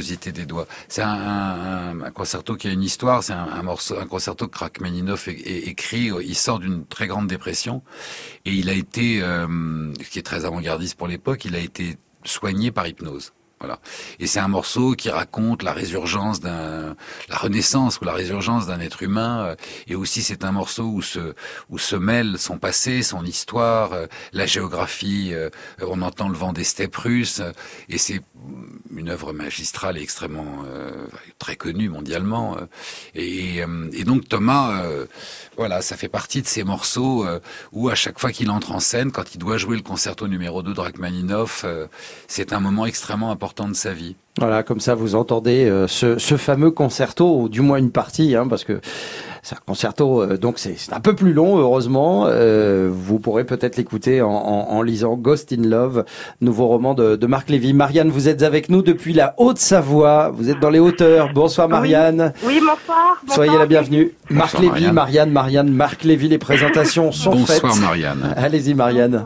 C'est 0.87 1.01
un, 1.01 2.11
concerto 2.13 2.55
qui 2.55 2.67
a 2.67 2.71
une 2.71 2.83
histoire. 2.83 3.23
C'est 3.23 3.33
un, 3.33 3.63
morceau, 3.63 3.97
un 3.99 4.05
concerto 4.05 4.47
que 4.47 4.57
Rachmaninoff 4.57 5.27
écrit. 5.27 6.11
Il 6.23 6.35
sort 6.35 6.59
d'une 6.59 6.85
très 6.85 7.07
grande 7.07 7.27
dépression 7.27 7.81
et 8.45 8.53
il 8.53 8.69
a 8.69 8.73
été, 8.73 9.21
euh, 9.21 9.93
ce 10.01 10.09
qui 10.09 10.19
est 10.19 10.23
très 10.23 10.45
avant-gardiste 10.45 10.95
pour 10.95 11.07
l'époque, 11.07 11.45
il 11.45 11.55
a 11.55 11.59
été 11.59 11.97
soigné 12.23 12.71
par 12.71 12.87
hypnose. 12.87 13.33
Et 14.19 14.27
c'est 14.27 14.39
un 14.39 14.47
morceau 14.47 14.93
qui 14.93 15.09
raconte 15.09 15.63
la 15.63 15.73
résurgence 15.73 16.39
d'un, 16.39 16.95
la 17.29 17.37
renaissance 17.37 17.99
ou 17.99 18.05
la 18.05 18.13
résurgence 18.13 18.67
d'un 18.67 18.79
être 18.79 19.03
humain. 19.03 19.45
euh, 19.47 19.55
Et 19.87 19.95
aussi, 19.95 20.21
c'est 20.21 20.43
un 20.43 20.51
morceau 20.51 20.83
où 20.83 21.01
se, 21.01 21.33
où 21.69 21.77
se 21.77 21.95
mêlent 21.95 22.37
son 22.37 22.57
passé, 22.57 23.03
son 23.03 23.25
histoire, 23.25 23.93
euh, 23.93 24.07
la 24.33 24.45
géographie. 24.45 25.31
euh, 25.33 25.49
On 25.81 26.01
entend 26.01 26.29
le 26.29 26.35
vent 26.35 26.53
des 26.53 26.63
steppes 26.63 26.95
russes. 26.95 27.41
Et 27.89 27.97
c'est 27.97 28.21
une 28.95 29.09
œuvre 29.09 29.33
magistrale 29.33 29.97
et 29.97 30.01
extrêmement 30.01 30.63
très 31.37 31.55
connue 31.55 31.89
mondialement. 31.89 32.57
Et, 33.13 33.63
donc 34.05 34.27
Thomas, 34.27 34.83
voilà, 35.57 35.81
ça 35.81 35.97
fait 35.97 36.07
partie 36.07 36.41
de 36.41 36.47
ces 36.47 36.63
morceaux 36.63 37.25
où 37.71 37.89
à 37.89 37.95
chaque 37.95 38.19
fois 38.19 38.31
qu'il 38.31 38.49
entre 38.49 38.71
en 38.71 38.79
scène, 38.79 39.11
quand 39.11 39.35
il 39.35 39.37
doit 39.37 39.57
jouer 39.57 39.75
le 39.75 39.83
concerto 39.83 40.27
numéro 40.27 40.63
2 40.63 40.73
de 40.73 40.79
Rachmaninoff, 40.79 41.65
c'est 42.27 42.53
un 42.53 42.59
moment 42.59 42.85
extrêmement 42.85 43.31
important 43.31 43.48
de 43.53 43.73
sa 43.75 43.93
vie. 43.93 44.15
Voilà, 44.37 44.63
comme 44.63 44.79
ça 44.79 44.95
vous 44.95 45.15
entendez 45.15 45.65
euh, 45.65 45.87
ce, 45.87 46.17
ce 46.17 46.37
fameux 46.37 46.71
concerto, 46.71 47.39
ou 47.41 47.49
du 47.49 47.59
moins 47.61 47.77
une 47.77 47.91
partie, 47.91 48.35
hein, 48.35 48.47
parce 48.47 48.63
que 48.63 48.79
c'est 49.43 49.55
un 49.55 49.59
concerto, 49.65 50.21
euh, 50.21 50.37
donc 50.37 50.59
c'est 50.59 50.75
un 50.93 50.99
peu 51.01 51.13
plus 51.13 51.33
long, 51.33 51.57
heureusement. 51.57 52.25
Euh, 52.27 52.89
vous 52.91 53.19
pourrez 53.19 53.43
peut-être 53.43 53.75
l'écouter 53.75 54.21
en, 54.21 54.29
en- 54.29 54.69
en 54.69 54.81
lisant 54.81 55.15
Ghost 55.17 55.51
in 55.51 55.63
Love, 55.67 56.05
nouveau 56.39 56.67
roman 56.67 56.93
de, 56.93 57.17
de 57.17 57.27
Marc 57.27 57.49
Lévy. 57.49 57.73
Marianne, 57.73 58.09
vous 58.09 58.29
êtes 58.29 58.41
avec 58.43 58.69
nous 58.69 58.81
depuis 58.81 59.13
la 59.13 59.33
Haute-Savoie, 59.37 60.29
vous 60.33 60.49
êtes 60.49 60.59
dans 60.59 60.69
les 60.69 60.79
hauteurs. 60.79 61.33
Bonsoir 61.33 61.67
Marianne. 61.67 62.31
Oui, 62.45 62.59
bonsoir. 62.61 63.21
Soyez 63.29 63.57
la 63.57 63.65
bienvenue. 63.65 64.13
Marc 64.29 64.53
Bonsoir, 64.53 64.61
Lévy, 64.75 64.91
Marianne. 64.91 64.93
Marianne, 64.93 65.31
Marianne, 65.31 65.69
Marc 65.71 66.03
Lévy, 66.05 66.29
les 66.29 66.37
présentations 66.37 67.11
sont 67.11 67.31
Bonsoir 67.31 67.73
faites. 67.73 67.81
Marianne. 67.81 68.33
Allez-y 68.37 68.73
Marianne. 68.73 69.25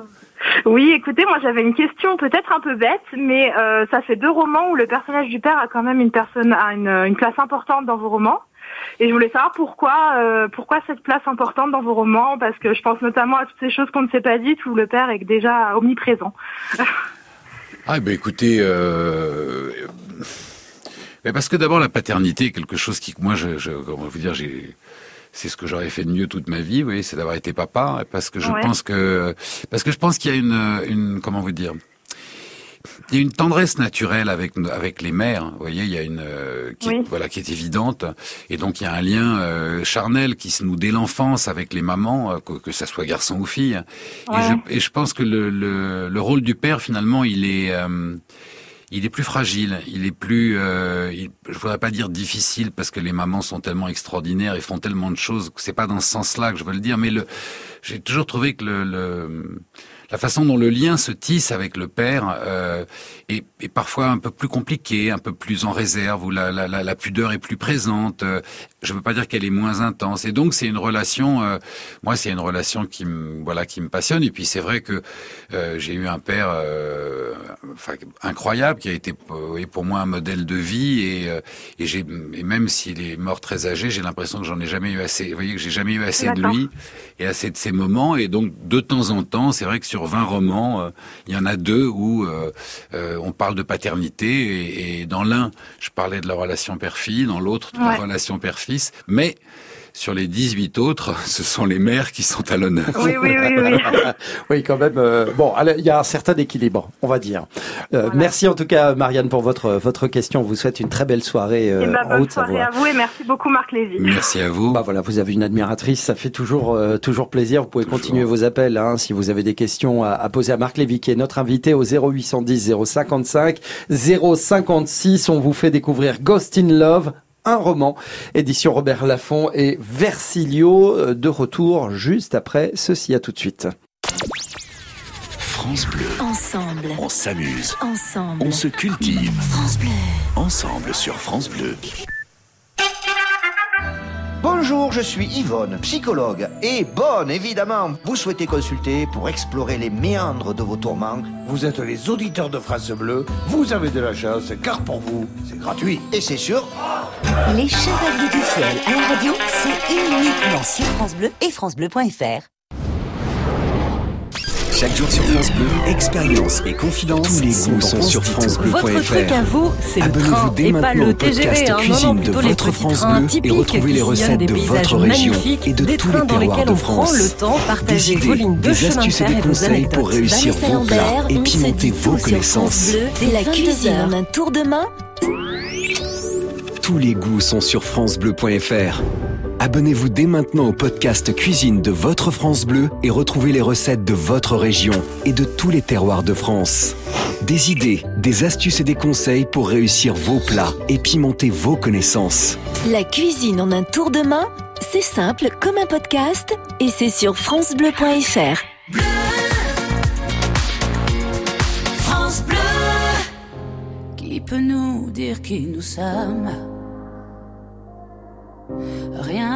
Oui, 0.65 0.91
écoutez, 0.91 1.25
moi 1.25 1.37
j'avais 1.41 1.61
une 1.61 1.73
question 1.73 2.17
peut-être 2.17 2.51
un 2.51 2.59
peu 2.59 2.75
bête, 2.75 3.01
mais 3.15 3.53
euh, 3.57 3.85
ça 3.91 4.01
fait 4.01 4.15
deux 4.15 4.29
romans 4.29 4.69
où 4.71 4.75
le 4.75 4.87
personnage 4.87 5.29
du 5.29 5.39
père 5.39 5.57
a 5.57 5.67
quand 5.67 5.83
même 5.83 5.99
une 5.99 6.11
personne 6.11 6.53
a 6.53 6.73
une, 6.73 7.15
place 7.15 7.37
importante 7.37 7.85
dans 7.85 7.97
vos 7.97 8.09
romans. 8.09 8.41
Et 8.99 9.07
je 9.07 9.13
voulais 9.13 9.29
savoir 9.29 9.51
pourquoi, 9.55 10.13
euh, 10.17 10.47
pourquoi 10.47 10.79
cette 10.87 11.01
place 11.01 11.21
importante 11.25 11.71
dans 11.71 11.81
vos 11.81 11.93
romans, 11.93 12.37
parce 12.37 12.57
que 12.59 12.73
je 12.73 12.81
pense 12.81 13.01
notamment 13.01 13.37
à 13.37 13.45
toutes 13.45 13.59
ces 13.59 13.69
choses 13.69 13.89
qu'on 13.91 14.03
ne 14.03 14.09
s'est 14.09 14.21
pas 14.21 14.37
dites 14.37 14.65
où 14.65 14.75
le 14.75 14.87
père 14.87 15.09
est 15.09 15.19
déjà 15.19 15.77
omniprésent. 15.77 16.33
Ah 17.85 17.99
ben 17.99 18.13
écoutez, 18.13 18.59
euh... 18.61 19.69
mais 21.25 21.33
parce 21.33 21.49
que 21.49 21.57
d'abord 21.57 21.81
la 21.81 21.89
paternité 21.89 22.45
est 22.45 22.51
quelque 22.51 22.77
chose 22.77 23.01
qui, 23.01 23.13
moi, 23.19 23.35
je, 23.35 23.57
je 23.57 23.71
comment 23.71 24.05
vous 24.05 24.19
dire, 24.19 24.33
j'ai 24.33 24.73
c'est 25.33 25.49
ce 25.49 25.57
que 25.57 25.67
j'aurais 25.67 25.89
fait 25.89 26.05
de 26.05 26.11
mieux 26.11 26.27
toute 26.27 26.47
ma 26.47 26.61
vie, 26.61 26.83
voyez, 26.83 27.03
c'est 27.03 27.17
d'avoir 27.17 27.35
été 27.35 27.51
papa, 27.51 28.05
parce 28.09 28.29
que 28.29 28.39
je 28.39 28.51
Ouais. 28.51 28.61
pense 28.61 28.81
que, 28.83 29.35
parce 29.69 29.83
que 29.83 29.91
je 29.91 29.97
pense 29.97 30.17
qu'il 30.17 30.31
y 30.31 30.33
a 30.33 30.37
une, 30.37 30.81
une, 30.87 31.19
comment 31.21 31.41
vous 31.41 31.51
dire, 31.51 31.73
il 33.09 33.15
y 33.15 33.17
a 33.17 33.21
une 33.21 33.31
tendresse 33.31 33.77
naturelle 33.77 34.27
avec 34.29 34.51
avec 34.71 35.01
les 35.01 35.11
mères, 35.13 35.51
vous 35.51 35.57
voyez, 35.59 35.83
il 35.83 35.89
y 35.89 35.97
a 35.97 36.01
une 36.01 36.19
euh, 36.21 36.73
qui, 36.79 36.89
Oui. 36.89 37.01
voilà 37.09 37.29
qui 37.29 37.39
est 37.39 37.49
évidente, 37.49 38.03
et 38.49 38.57
donc 38.57 38.81
il 38.81 38.83
y 38.83 38.87
a 38.87 38.93
un 38.93 39.01
lien 39.01 39.39
euh, 39.39 39.83
charnel 39.83 40.35
qui 40.35 40.51
se 40.51 40.63
noue 40.65 40.75
dès 40.75 40.91
l'enfance 40.91 41.47
avec 41.47 41.73
les 41.73 41.81
mamans, 41.81 42.33
euh, 42.33 42.37
que, 42.39 42.53
que 42.53 42.71
ça 42.71 42.85
soit 42.85 43.05
garçon 43.05 43.39
ou 43.39 43.45
fille. 43.45 43.81
Et, 44.33 44.41
je, 44.41 44.53
et 44.69 44.79
je 44.81 44.89
pense 44.91 45.13
que 45.13 45.23
le, 45.23 45.49
le, 45.49 46.09
le 46.09 46.21
rôle 46.21 46.41
du 46.41 46.55
père 46.55 46.81
finalement, 46.81 47.23
il 47.23 47.45
est 47.45 47.71
euh, 47.71 48.15
il 48.93 49.05
est 49.05 49.09
plus 49.09 49.23
fragile, 49.23 49.81
il 49.87 50.05
est 50.05 50.11
plus, 50.11 50.57
euh, 50.57 51.11
il- 51.11 51.31
je 51.49 51.57
voudrais 51.57 51.79
pas 51.79 51.89
dire 51.89 52.09
difficile 52.09 52.71
parce 52.71 52.91
que 52.91 52.99
les 52.99 53.11
mamans 53.11 53.41
sont 53.41 53.59
tellement 53.59 53.87
extraordinaires 53.87 54.53
et 54.53 54.61
font 54.61 54.77
tellement 54.77 55.09
de 55.09 55.17
choses 55.17 55.51
c'est 55.55 55.73
pas 55.73 55.87
dans 55.87 55.99
ce 55.99 56.07
sens-là 56.09 56.51
que 56.51 56.59
je 56.59 56.63
veux 56.63 56.73
le 56.73 56.79
dire, 56.79 56.97
mais 56.97 57.09
j'ai 57.81 57.99
toujours 57.99 58.27
trouvé 58.27 58.53
que 58.53 58.63
la 60.11 60.17
façon 60.19 60.45
dont 60.45 60.57
le 60.57 60.69
lien 60.69 60.95
se 60.97 61.11
tisse 61.11 61.51
avec 61.51 61.75
le 61.75 61.87
père 61.87 62.37
euh, 62.39 62.85
est, 63.29 63.43
parfois 63.73 64.09
un 64.09 64.19
peu 64.19 64.29
plus 64.29 64.47
compliqué, 64.47 65.09
un 65.09 65.17
peu 65.17 65.33
plus 65.33 65.65
en 65.65 65.71
réserve, 65.71 66.23
où 66.25 66.29
la, 66.29 66.95
pudeur 66.95 67.31
est 67.31 67.39
plus 67.39 67.57
présente. 67.57 68.23
Je 68.83 68.93
veux 68.93 69.01
pas 69.01 69.13
dire 69.13 69.27
qu'elle 69.27 69.45
est 69.45 69.49
moins 69.49 69.81
intense. 69.81 70.25
Et 70.25 70.31
donc 70.31 70.53
c'est 70.53 70.67
une 70.67 70.77
relation, 70.77 71.41
euh, 71.41 71.57
moi 72.03 72.15
c'est 72.15 72.29
une 72.29 72.39
relation 72.39 72.85
qui 72.85 73.05
me 73.05 73.43
voilà 73.43 73.65
qui 73.65 73.81
me 73.81 73.89
passionne. 73.89 74.23
Et 74.23 74.29
puis 74.31 74.45
c'est 74.45 74.59
vrai 74.59 74.81
que 74.81 75.01
euh, 75.53 75.79
j'ai 75.79 75.93
eu 75.93 76.07
un 76.07 76.19
père 76.19 76.47
euh, 76.51 77.33
enfin, 77.73 77.93
incroyable 78.21 78.79
qui 78.79 78.89
a 78.89 78.91
été 78.93 79.13
euh, 79.31 79.65
pour 79.71 79.85
moi 79.85 80.01
un 80.01 80.05
modèle 80.05 80.45
de 80.45 80.55
vie 80.55 81.01
et, 81.01 81.29
euh, 81.29 81.41
et 81.79 81.85
j'ai 81.85 82.05
et 82.33 82.43
même 82.43 82.67
s'il 82.67 83.01
est 83.01 83.17
mort 83.17 83.39
très 83.41 83.65
âgé, 83.67 83.89
j'ai 83.89 84.01
l'impression 84.01 84.39
que 84.39 84.45
j'en 84.45 84.59
ai 84.59 84.67
jamais 84.67 84.91
eu 84.91 85.01
assez. 85.01 85.29
Vous 85.29 85.35
voyez 85.35 85.53
que 85.53 85.59
j'ai 85.61 85.71
jamais 85.71 85.93
eu 85.93 86.03
assez 86.03 86.29
de 86.31 86.41
lui 86.41 86.69
et 87.19 87.25
assez 87.25 87.49
de 87.49 87.57
ces 87.57 87.71
moments. 87.71 88.15
Et 88.15 88.27
donc 88.27 88.51
de 88.67 88.79
temps 88.81 89.09
en 89.11 89.23
temps, 89.23 89.51
c'est 89.51 89.65
vrai 89.65 89.79
que 89.79 89.85
sur 89.85 90.05
20 90.05 90.23
romans, 90.23 90.81
euh, 90.81 90.89
il 91.27 91.33
y 91.33 91.37
en 91.37 91.45
a 91.45 91.55
deux 91.55 91.85
où 91.87 92.27
on 92.93 93.31
parle 93.31 93.55
de 93.55 93.63
paternité 93.63 94.27
et, 94.27 95.01
et 95.01 95.05
dans 95.05 95.23
l'un, 95.23 95.51
je 95.79 95.89
parlais 95.89 96.21
de 96.21 96.27
la 96.27 96.33
relation 96.33 96.77
père-fille, 96.77 97.25
dans 97.25 97.39
l'autre 97.39 97.71
de 97.73 97.79
Ouais. 97.79 97.85
la 97.85 97.95
relation 97.95 98.39
mais 99.07 99.35
sur 99.95 100.15
les 100.15 100.27
18 100.27 100.79
autres, 100.79 101.15
ce 101.27 101.43
sont 101.43 101.65
les 101.65 101.77
mères 101.77 102.11
qui 102.11 102.23
sont 102.23 102.51
à 102.51 102.57
l'honneur. 102.57 102.89
Oui, 103.03 103.11
oui, 103.21 103.35
oui, 103.39 103.53
oui. 103.61 103.77
Oui, 104.49 104.63
quand 104.63 104.77
même. 104.77 104.97
euh, 104.97 105.27
bon, 105.37 105.53
allez, 105.55 105.75
il 105.77 105.85
y 105.85 105.91
a 105.91 105.99
un 105.99 106.03
certain 106.03 106.33
équilibre, 106.33 106.89
on 107.03 107.07
va 107.07 107.19
dire. 107.19 107.45
Euh, 107.93 108.09
Merci 108.15 108.47
en 108.47 108.55
tout 108.55 108.65
cas, 108.65 108.95
Marianne, 108.95 109.29
pour 109.29 109.41
votre 109.43 109.69
votre 109.73 110.07
question. 110.07 110.39
On 110.39 110.43
vous 110.43 110.55
souhaite 110.55 110.79
une 110.79 110.89
très 110.89 111.05
belle 111.05 111.23
soirée 111.23 111.71
euh, 111.71 111.83
et 111.83 111.87
bah, 111.87 112.01
en 112.05 112.17
bonne 112.19 112.29
soirée 112.29 112.59
à 112.59 112.71
vous 112.71 112.85
et 112.87 112.93
merci 112.93 113.23
beaucoup 113.23 113.49
Marc 113.49 113.71
Lévy. 113.71 113.97
Merci 113.99 114.41
à 114.41 114.49
vous. 114.49 114.71
Bah 114.73 114.81
voilà, 114.83 115.01
vous 115.01 115.19
avez 115.19 115.33
une 115.33 115.43
admiratrice, 115.43 116.01
ça 116.01 116.15
fait 116.15 116.31
toujours 116.31 116.73
euh, 116.73 116.97
toujours 116.97 117.29
plaisir. 117.29 117.61
Vous 117.61 117.67
pouvez 117.69 117.83
Toujours. 117.85 117.99
continuer 117.99 118.23
vos 118.23 118.43
appels 118.43 118.77
hein, 118.77 118.97
si 118.97 119.13
vous 119.13 119.29
avez 119.29 119.43
des 119.43 119.53
questions 119.53 120.03
à, 120.03 120.09
à 120.11 120.27
poser 120.29 120.53
à 120.53 120.57
Marc 120.57 120.77
Lévy, 120.77 120.99
qui 121.01 121.11
est 121.11 121.15
notre 121.15 121.37
invité 121.37 121.75
au 121.75 121.83
0810 121.83 122.73
055 122.83 123.59
056. 123.89 125.29
On 125.29 125.39
vous 125.39 125.53
fait 125.53 125.69
découvrir 125.71 126.19
Ghost 126.21 126.57
in 126.57 126.67
Love. 126.69 127.13
Un 127.45 127.57
roman, 127.57 127.95
édition 128.35 128.73
Robert 128.73 129.05
Laffont 129.05 129.49
et 129.53 129.77
Versilio, 129.81 130.95
euh, 130.97 131.13
de 131.13 131.27
retour 131.27 131.91
juste 131.91 132.35
après 132.35 132.71
ceci. 132.73 133.13
À 133.13 133.19
tout 133.19 133.31
de 133.33 133.39
suite. 133.39 133.67
France 135.37 135.85
Bleu, 135.87 136.05
Ensemble. 136.21 136.87
on 136.99 137.09
s'amuse, 137.09 137.75
Ensemble. 137.81 138.43
on 138.45 138.51
se 138.51 138.67
cultive. 138.67 139.31
France 139.49 139.77
Bleu. 139.77 139.89
Ensemble 140.35 140.93
sur 140.93 141.15
France 141.15 141.49
Bleu. 141.49 141.75
Bonjour, 144.43 144.91
je 144.91 144.99
suis 144.99 145.25
Yvonne, 145.37 145.77
psychologue. 145.81 146.49
Et 146.61 146.83
bonne, 146.83 147.31
évidemment, 147.31 147.93
vous 148.03 148.17
souhaitez 148.17 148.45
consulter 148.45 149.07
pour 149.13 149.29
explorer 149.29 149.77
les 149.77 149.89
méandres 149.89 150.53
de 150.53 150.61
vos 150.61 150.75
tourments. 150.75 151.23
Vous 151.47 151.65
êtes 151.65 151.79
les 151.79 152.09
auditeurs 152.09 152.49
de 152.49 152.59
France 152.59 152.91
Bleu, 152.91 153.25
vous 153.47 153.71
avez 153.71 153.89
de 153.89 154.01
la 154.01 154.13
chance, 154.13 154.51
car 154.61 154.81
pour 154.81 154.99
vous, 154.99 155.29
c'est 155.47 155.57
gratuit. 155.57 156.01
Et 156.11 156.19
c'est 156.19 156.35
sûr, 156.35 156.67
Les 157.55 157.69
Chevaliers 157.69 158.29
du 158.33 158.41
Ciel 158.41 158.65
à 158.85 158.91
la 158.91 159.15
radio, 159.15 159.33
c'est 159.47 159.93
uniquement 159.93 160.61
sur 160.61 160.85
France 160.97 161.15
Bleu 161.15 161.31
et 161.39 161.49
FranceBleu.fr. 161.49 162.52
Chaque 164.75 164.95
jour 164.95 165.09
sur 165.11 165.23
France 165.23 165.51
Bleu, 165.51 165.65
expérience 165.87 166.61
et 166.65 166.73
confidence. 166.73 167.27
Tous 167.27 167.41
les 167.41 167.51
goûts 167.51 167.81
sont 167.81 168.01
sur 168.01 168.23
francebleu.fr. 168.23 168.81
Votre 168.87 169.01
truc 169.03 169.31
à 169.31 169.43
vous, 169.43 169.71
c'est 169.81 169.99
le 169.99 170.05
Abonnez-vous 170.05 170.31
train 170.33 170.53
dès 170.55 170.63
et 170.67 170.71
pas 170.73 170.79
maintenant 170.81 171.05
le 171.05 171.09
au 171.11 171.13
podcast 171.13 171.39
TGV. 171.41 171.69
hein. 171.69 171.75
Non, 171.75 171.83
cuisine 171.83 172.07
non, 172.07 172.21
de 172.23 172.31
votre 172.31 172.71
France 172.71 173.05
Bleu 173.05 173.27
et 173.43 173.51
retrouvez 173.51 173.93
les 173.93 174.01
recettes 174.01 174.39
des 174.39 174.45
de 174.47 174.53
paysages 174.53 174.69
votre 174.69 174.97
région 174.97 175.33
magnifiques, 175.33 175.67
et 175.67 175.73
de 175.73 175.85
des 175.85 175.97
tous 175.97 176.07
les 176.11 176.27
terroirs 176.27 176.39
lesquels 176.39 176.65
de 176.65 176.71
on 176.71 176.75
prend 176.75 177.05
France. 177.05 177.17
le 177.17 177.29
temps, 177.29 177.55
Des 177.57 177.67
partagez 177.67 178.15
vos 178.15 178.19
idées, 178.33 178.35
lignes 178.35 178.55
de 178.59 178.61
des 178.69 178.73
chemin 178.73 178.89
de 178.93 178.97
astuces 178.99 179.15
et 179.15 179.25
fer 179.25 179.27
des 179.27 179.33
et 179.33 179.41
vos 179.41 179.47
conseils 179.49 179.87
pour 179.93 180.09
réussir 180.09 180.53
vos 180.55 180.79
plats 180.85 181.25
et 181.29 181.37
pimenter 181.39 181.91
vos 181.91 182.17
connaissances. 182.17 182.91
Dès 183.19 183.31
la 183.31 183.43
22 183.43 183.51
cuisine 183.51 184.13
un 184.13 184.23
tour 184.23 184.51
de 184.51 184.63
main. 184.63 184.85
Tous 186.81 186.97
les 186.97 187.13
goûts 187.13 187.39
sont 187.39 187.61
sur 187.61 187.83
francebleu.fr. 187.83 189.01
Abonnez-vous 189.63 190.09
dès 190.09 190.25
maintenant 190.25 190.67
au 190.67 190.73
podcast 190.73 191.33
cuisine 191.33 191.81
de 191.81 191.89
votre 191.89 192.31
France 192.31 192.65
Bleu 192.65 192.89
et 193.01 193.09
retrouvez 193.09 193.53
les 193.53 193.61
recettes 193.61 194.03
de 194.03 194.13
votre 194.13 194.57
région 194.57 194.91
et 195.23 195.31
de 195.31 195.45
tous 195.45 195.69
les 195.69 195.81
terroirs 195.81 196.21
de 196.21 196.33
France. 196.33 196.97
Des 197.43 197.71
idées, 197.71 198.03
des 198.17 198.43
astuces 198.43 198.81
et 198.81 198.83
des 198.83 198.93
conseils 198.93 199.45
pour 199.45 199.69
réussir 199.69 200.15
vos 200.15 200.41
plats 200.41 200.73
et 200.89 200.97
pimenter 200.97 201.49
vos 201.49 201.77
connaissances. 201.77 202.57
La 202.91 203.05
cuisine 203.05 203.61
en 203.61 203.71
un 203.71 203.83
tour 203.83 204.11
de 204.11 204.19
main, 204.19 204.49
c'est 204.81 205.01
simple 205.01 205.47
comme 205.61 205.77
un 205.77 205.85
podcast 205.85 206.53
et 206.81 206.89
c'est 206.89 207.09
sur 207.09 207.37
francebleu.fr. 207.37 208.59
France 211.99 212.43
Bleu. 212.43 212.57
Qui 214.17 214.41
peut 214.41 214.59
nous 214.59 215.09
dire 215.09 215.41
qui 215.41 215.67
nous 215.67 215.81
sommes? 215.81 216.49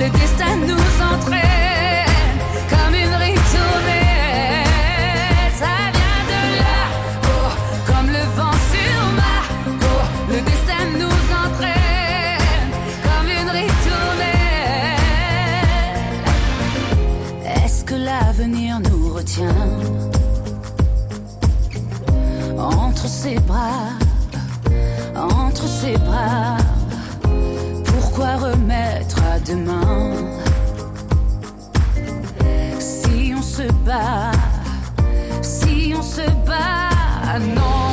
le 0.00 0.08
destin 0.08 0.56
nous 0.70 0.86
entraîne, 1.12 2.38
comme 2.70 2.94
une 2.94 3.14
ritournelle, 3.26 4.64
ça 5.60 5.74
vient 5.96 6.22
de 6.32 6.40
là, 6.62 6.80
oh, 7.24 7.50
comme 7.86 8.08
le 8.08 8.24
vent 8.38 8.56
sur 8.72 9.00
ma 9.20 9.36
le 10.32 10.38
destin 10.50 10.82
nous 11.02 11.20
entraîne, 11.44 12.70
comme 13.06 13.28
une 13.40 13.50
ritournelle. 13.60 14.40
Est-ce 17.62 17.80
que 17.84 17.94
l'avenir 17.94 18.80
nous 18.80 19.12
retient 19.12 19.62
entre 22.56 23.06
ses 23.06 23.38
bras, 23.40 23.98
entre 25.14 25.66
ses 25.68 25.96
bras? 25.98 26.56
Remettre 28.36 29.16
à 29.24 29.40
demain. 29.40 30.12
Si 32.78 33.34
on 33.36 33.42
se 33.42 33.70
bat, 33.84 34.30
si 35.42 35.92
on 35.96 36.02
se 36.02 36.22
bat, 36.46 37.38
non, 37.40 37.89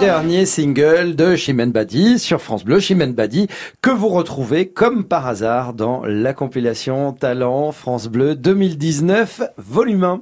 Dernier 0.00 0.46
single 0.46 1.16
de 1.16 1.34
Chimène 1.34 1.72
Badi 1.72 2.20
sur 2.20 2.40
France 2.40 2.64
Bleu, 2.64 2.78
Chimène 2.78 3.14
Badi, 3.14 3.48
que 3.82 3.90
vous 3.90 4.08
retrouvez 4.08 4.68
comme 4.68 5.02
par 5.02 5.26
hasard 5.26 5.74
dans 5.74 6.04
la 6.04 6.32
compilation 6.34 7.12
Talent 7.12 7.72
France 7.72 8.06
Bleu 8.06 8.36
2019, 8.36 9.42
volume 9.56 10.04
1. 10.04 10.20